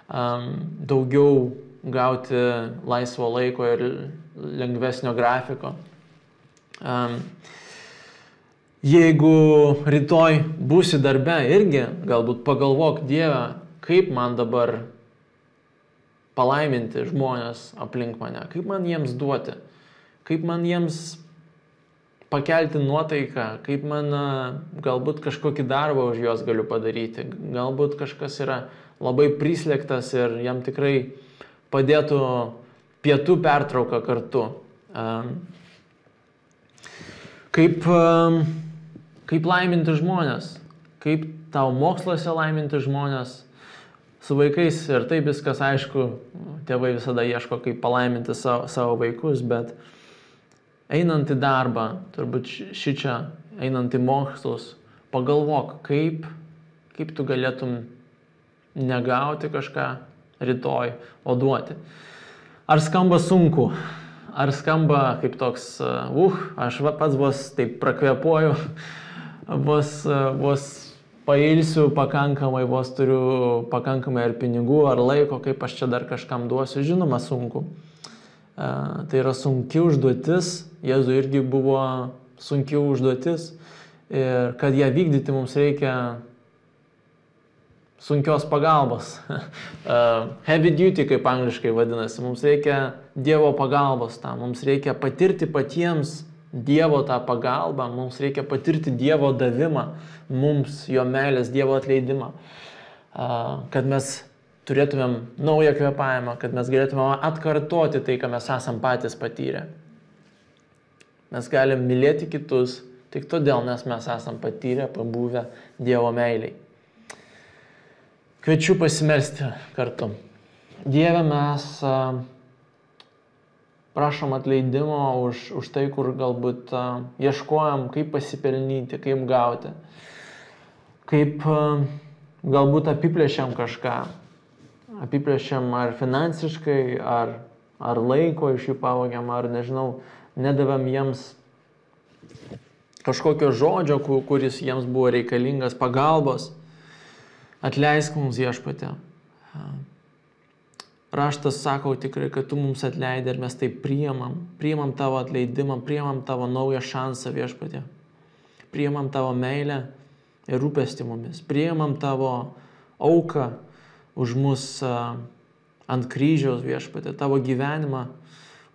um, 0.08 0.50
daugiau 0.90 1.52
gauti 1.84 2.40
laisvo 2.88 3.30
laiko 3.36 3.68
ir 3.68 3.84
lengvesnio 4.34 5.14
grafiko. 5.14 5.76
Um, 6.82 7.20
jeigu 8.84 9.34
rytoj 9.88 10.42
būsi 10.60 11.00
darbe, 11.00 11.38
irgi 11.48 11.86
galbūt 12.04 12.44
pagalvok 12.44 13.04
Dievę, 13.08 13.56
kaip 13.84 14.10
man 14.12 14.36
dabar 14.36 14.82
palaiminti 16.36 17.06
žmonės 17.08 17.70
aplink 17.80 18.18
mane, 18.20 18.44
kaip 18.52 18.66
man 18.68 18.86
jiems 18.88 19.14
duoti, 19.16 19.56
kaip 20.28 20.44
man 20.44 20.64
jiems 20.66 21.16
pakelti 22.32 22.80
nuotaiką, 22.82 23.46
kaip 23.64 23.84
man 23.86 24.10
galbūt 24.84 25.22
kažkokį 25.24 25.66
darbą 25.70 26.10
už 26.12 26.20
juos 26.24 26.42
galiu 26.46 26.66
padaryti, 26.68 27.28
galbūt 27.54 27.96
kažkas 28.00 28.40
yra 28.42 28.58
labai 29.02 29.30
prislėgtas 29.38 30.10
ir 30.16 30.40
jam 30.44 30.60
tikrai 30.66 31.14
padėtų 31.74 32.20
pietų 33.04 33.38
pertrauką 33.44 34.00
kartu. 34.04 34.44
Kaip, 37.54 37.86
kaip 39.30 39.48
laiminti 39.48 39.94
žmonės, 39.96 40.54
kaip 41.04 41.26
tau 41.54 41.72
moksluose 41.76 42.32
laiminti 42.34 42.80
žmonės, 42.82 43.40
su 44.24 44.36
vaikais 44.38 44.78
ir 44.88 45.04
taip 45.08 45.26
viskas 45.28 45.60
aišku, 45.64 46.06
tėvai 46.68 46.94
visada 46.96 47.24
ieško, 47.28 47.60
kaip 47.64 47.82
palaiminti 47.82 48.36
savo, 48.36 48.68
savo 48.72 48.96
vaikus, 49.00 49.42
bet 49.44 49.74
einant 50.92 51.28
į 51.28 51.36
darbą, 51.40 51.88
turbūt 52.16 52.48
ši 52.76 52.94
čia, 53.00 53.18
einant 53.60 53.94
į 53.94 54.00
mokslus, 54.04 54.72
pagalvok, 55.14 55.76
kaip, 55.86 56.24
kaip 56.96 57.12
tu 57.16 57.26
galėtum 57.28 57.82
negauti 58.74 59.50
kažką 59.52 59.86
rytoj, 60.44 60.96
o 61.24 61.36
duoti. 61.38 61.76
Ar 62.66 62.80
skamba 62.80 63.20
sunku? 63.20 63.68
Ar 64.34 64.50
skamba 64.50 65.20
kaip 65.22 65.36
toks, 65.38 65.68
uh, 65.84 66.40
aš 66.58 66.80
va, 66.82 66.94
pats 66.98 67.14
vos 67.20 67.44
taip 67.54 67.76
prakvepuoju, 67.82 68.56
vos, 69.48 70.04
vos 70.40 70.94
pailsiu 71.24 71.88
pakankamai, 71.90 72.64
vos 72.68 72.90
turiu 72.96 73.64
pakankamai 73.72 74.26
ar 74.28 74.36
pinigų, 74.40 74.84
ar 74.90 75.00
laiko, 75.00 75.40
kaip 75.44 75.62
aš 75.64 75.78
čia 75.80 75.88
dar 75.90 76.04
kažkam 76.08 76.48
duosiu, 76.48 76.84
žinoma, 76.84 77.20
sunku. 77.22 77.64
Tai 78.54 79.18
yra 79.18 79.32
sunki 79.34 79.80
užduotis, 79.82 80.68
Jėzui 80.84 81.16
irgi 81.16 81.40
buvo 81.40 81.80
sunki 82.38 82.76
užduotis 82.76 83.54
ir 84.12 84.52
kad 84.60 84.76
ją 84.76 84.90
vykdyti 84.94 85.32
mums 85.32 85.56
reikia 85.56 85.94
sunkios 88.04 88.44
pagalbos. 88.46 89.16
heavy 90.48 90.74
duty, 90.76 91.06
kaip 91.08 91.26
angliškai 91.26 91.72
vadinasi, 91.74 92.20
mums 92.22 92.44
reikia 92.44 93.00
Dievo 93.16 93.50
pagalbos 93.56 94.20
tam, 94.20 94.44
mums 94.44 94.62
reikia 94.66 94.94
patirti 94.94 95.48
patiems 95.50 96.20
Dievo 96.54 97.00
tą 97.02 97.18
pagalbą, 97.26 97.88
mums 97.90 98.20
reikia 98.22 98.44
patirti 98.46 98.92
Dievo 98.94 99.32
davimą, 99.34 99.88
mums 100.30 100.84
jo 100.88 101.02
meilės, 101.08 101.50
Dievo 101.50 101.74
atleidimą, 101.80 102.30
kad 103.74 103.88
mes 103.90 104.12
turėtumėm 104.68 105.16
naują 105.42 105.74
kvepavimą, 105.76 106.36
kad 106.40 106.54
mes 106.54 106.70
galėtumėm 106.70 107.24
atkartoti 107.26 108.00
tai, 108.06 108.18
ką 108.22 108.30
mes 108.32 108.46
esam 108.54 108.78
patys 108.82 109.18
patyrę. 109.18 109.66
Mes 111.34 111.48
galim 111.50 111.82
mylėti 111.88 112.30
kitus 112.30 112.78
tik 113.10 113.26
todėl, 113.30 113.64
nes 113.66 113.82
mes 113.90 114.06
esam 114.14 114.38
patyrę, 114.42 114.86
pabuvę 114.94 115.48
Dievo 115.82 116.14
meiliai. 116.14 116.54
Kviečiu 118.44 118.78
pasimelsti 118.78 119.46
kartu. 119.74 120.10
Dieve 120.84 121.22
mes 121.24 121.64
prašom 123.94 124.34
atleidimo 124.34 125.22
už, 125.22 125.52
už 125.54 125.70
tai, 125.70 125.86
kur 125.92 126.10
galbūt 126.18 126.74
uh, 126.74 127.06
ieškojom, 127.22 127.88
kaip 127.94 128.10
pasipelnyti, 128.14 128.98
kaip 128.98 129.22
gauti, 129.30 129.70
kaip 131.10 131.46
uh, 131.46 131.86
galbūt 132.42 132.90
apiplėšiam 132.90 133.54
kažką, 133.54 133.94
apiplėšiam 135.06 135.70
ar 135.78 135.94
finansiškai, 135.98 136.98
ar, 136.98 137.38
ar 137.78 138.02
laiko 138.02 138.50
iš 138.56 138.72
jų 138.72 138.76
pavogiam, 138.82 139.30
ar 139.30 139.48
nežinau, 139.52 140.02
nedavėm 140.34 140.90
jiems 140.90 141.24
kažkokio 143.04 143.52
žodžio, 143.52 143.98
kuris 144.26 144.60
jiems 144.64 144.86
buvo 144.88 145.12
reikalingas, 145.14 145.76
pagalbos. 145.78 146.50
Atleisk 147.64 148.16
mums 148.18 148.36
viešpatė. 148.40 148.92
Raštas 151.14 151.60
sako 151.62 151.94
tikrai, 151.94 152.26
kad 152.30 152.48
tu 152.50 152.56
mums 152.58 152.82
atleidai 152.82 153.36
ir 153.36 153.38
mes 153.38 153.54
tai 153.54 153.68
priimam. 153.70 154.34
Priimam 154.58 154.90
tavo 154.98 155.20
atleidimą, 155.20 155.78
priimam 155.86 156.24
tavo 156.26 156.48
naują 156.50 156.80
šansą 156.82 157.30
viešpatė. 157.36 157.84
Priimam 158.74 159.12
tavo 159.14 159.30
meilę 159.38 159.76
ir 160.50 160.58
rūpestį 160.58 161.06
mumis. 161.06 161.38
Priimam 161.46 161.94
tavo 162.02 162.32
auką 162.98 163.52
už 164.18 164.34
mus 164.34 164.64
ant 164.82 166.08
kryžiaus 166.10 166.64
viešpatė, 166.66 167.14
tavo 167.14 167.38
gyvenimą 167.38 168.08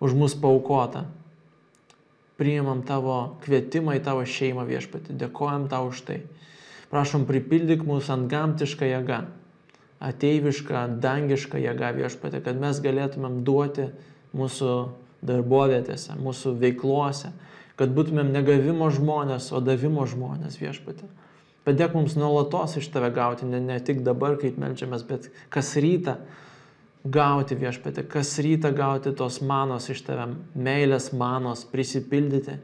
už 0.00 0.16
mus 0.16 0.32
paukota. 0.32 1.04
Priimam 2.40 2.80
tavo 2.88 3.36
kvietimą 3.44 3.98
į 3.98 4.04
tavo 4.06 4.24
šeimą 4.24 4.64
viešpatį. 4.64 5.18
Dėkojam 5.20 5.68
tau 5.68 5.90
už 5.92 6.00
tai. 6.08 6.22
Prašom, 6.88 7.28
pripildyk 7.28 7.84
mūsų 7.84 8.16
ant 8.16 8.32
gamtišką 8.32 8.88
jėgą 8.88 9.20
ateivišką, 10.00 10.86
dangišką 11.02 11.60
jėgą 11.60 11.92
viešpatė, 11.98 12.40
kad 12.44 12.58
mes 12.60 12.80
galėtumėm 12.80 13.42
duoti 13.44 13.90
mūsų 14.36 14.74
darbovietėse, 15.26 16.16
mūsų 16.16 16.54
veikluose, 16.60 17.34
kad 17.76 17.92
būtumėm 17.96 18.32
negavimo 18.32 18.88
žmonės, 18.92 19.50
o 19.52 19.60
davimo 19.64 20.06
žmonės 20.08 20.56
viešpatė. 20.60 21.08
Padėk 21.68 21.92
mums 21.96 22.16
nuolatos 22.16 22.78
iš 22.80 22.88
tave 22.92 23.10
gauti, 23.12 23.44
ne, 23.48 23.60
ne 23.60 23.76
tik 23.84 24.00
dabar, 24.04 24.38
kaip 24.40 24.56
melčiamės, 24.60 25.04
bet 25.04 25.28
kas 25.52 25.74
rytą 25.76 26.16
gauti 27.04 27.56
viešpatė, 27.60 28.06
kas 28.08 28.32
rytą 28.40 28.72
gauti 28.76 29.12
tos 29.16 29.40
manos 29.44 29.90
iš 29.92 30.00
tave, 30.08 30.30
meilės 30.56 31.10
manos 31.16 31.66
prisipildyti, 31.68 32.56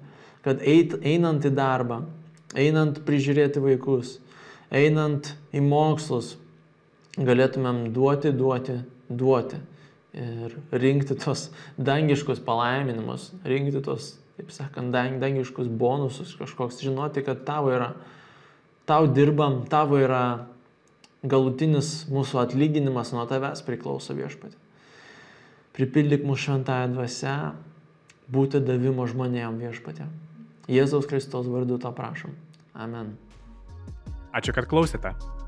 kad 0.45 0.65
eit, 0.65 0.97
einant 1.05 1.45
į 1.45 1.53
darbą, 1.57 2.03
einant 2.57 3.03
prižiūrėti 3.05 3.61
vaikus, 3.61 4.17
einant 4.73 5.35
į 5.53 5.61
mokslus, 5.65 6.35
galėtumėm 7.17 7.87
duoti, 7.95 8.33
duoti, 8.37 8.81
duoti 9.09 9.61
ir 10.17 10.57
rinkti 10.73 11.17
tos 11.21 11.51
dangiškus 11.77 12.41
palaiminimus, 12.45 13.31
rinkti 13.45 13.83
tos, 13.85 14.15
taip 14.39 14.53
sakant, 14.55 14.95
dangiškus 15.21 15.69
bonusus, 15.69 16.35
kažkoks 16.41 16.81
žinoti, 16.85 17.25
kad 17.25 17.45
tavo 17.49 17.73
yra, 17.75 17.93
tau 18.89 19.09
dirbam, 19.13 19.63
tavo 19.71 20.01
yra 20.01 20.47
galutinis 21.27 22.07
mūsų 22.13 22.41
atlyginimas 22.47 23.13
nuo 23.17 23.27
tavęs 23.29 23.65
priklauso 23.67 24.17
viešpatį. 24.17 24.57
Pripildyk 25.77 26.25
mūsų 26.25 26.49
šventąją 26.49 26.93
dvasę, 26.95 27.37
būti 28.33 28.63
davimo 28.65 29.05
žmonėm 29.11 29.61
viešpatė. 29.61 30.09
Jėzaus 30.73 31.07
Kristaus 31.09 31.49
vardu 31.51 31.79
to 31.83 31.93
prašom. 31.95 32.33
Amen. 32.75 33.15
Ačiū, 34.33 34.57
kad 34.57 34.69
klausėte. 34.69 35.15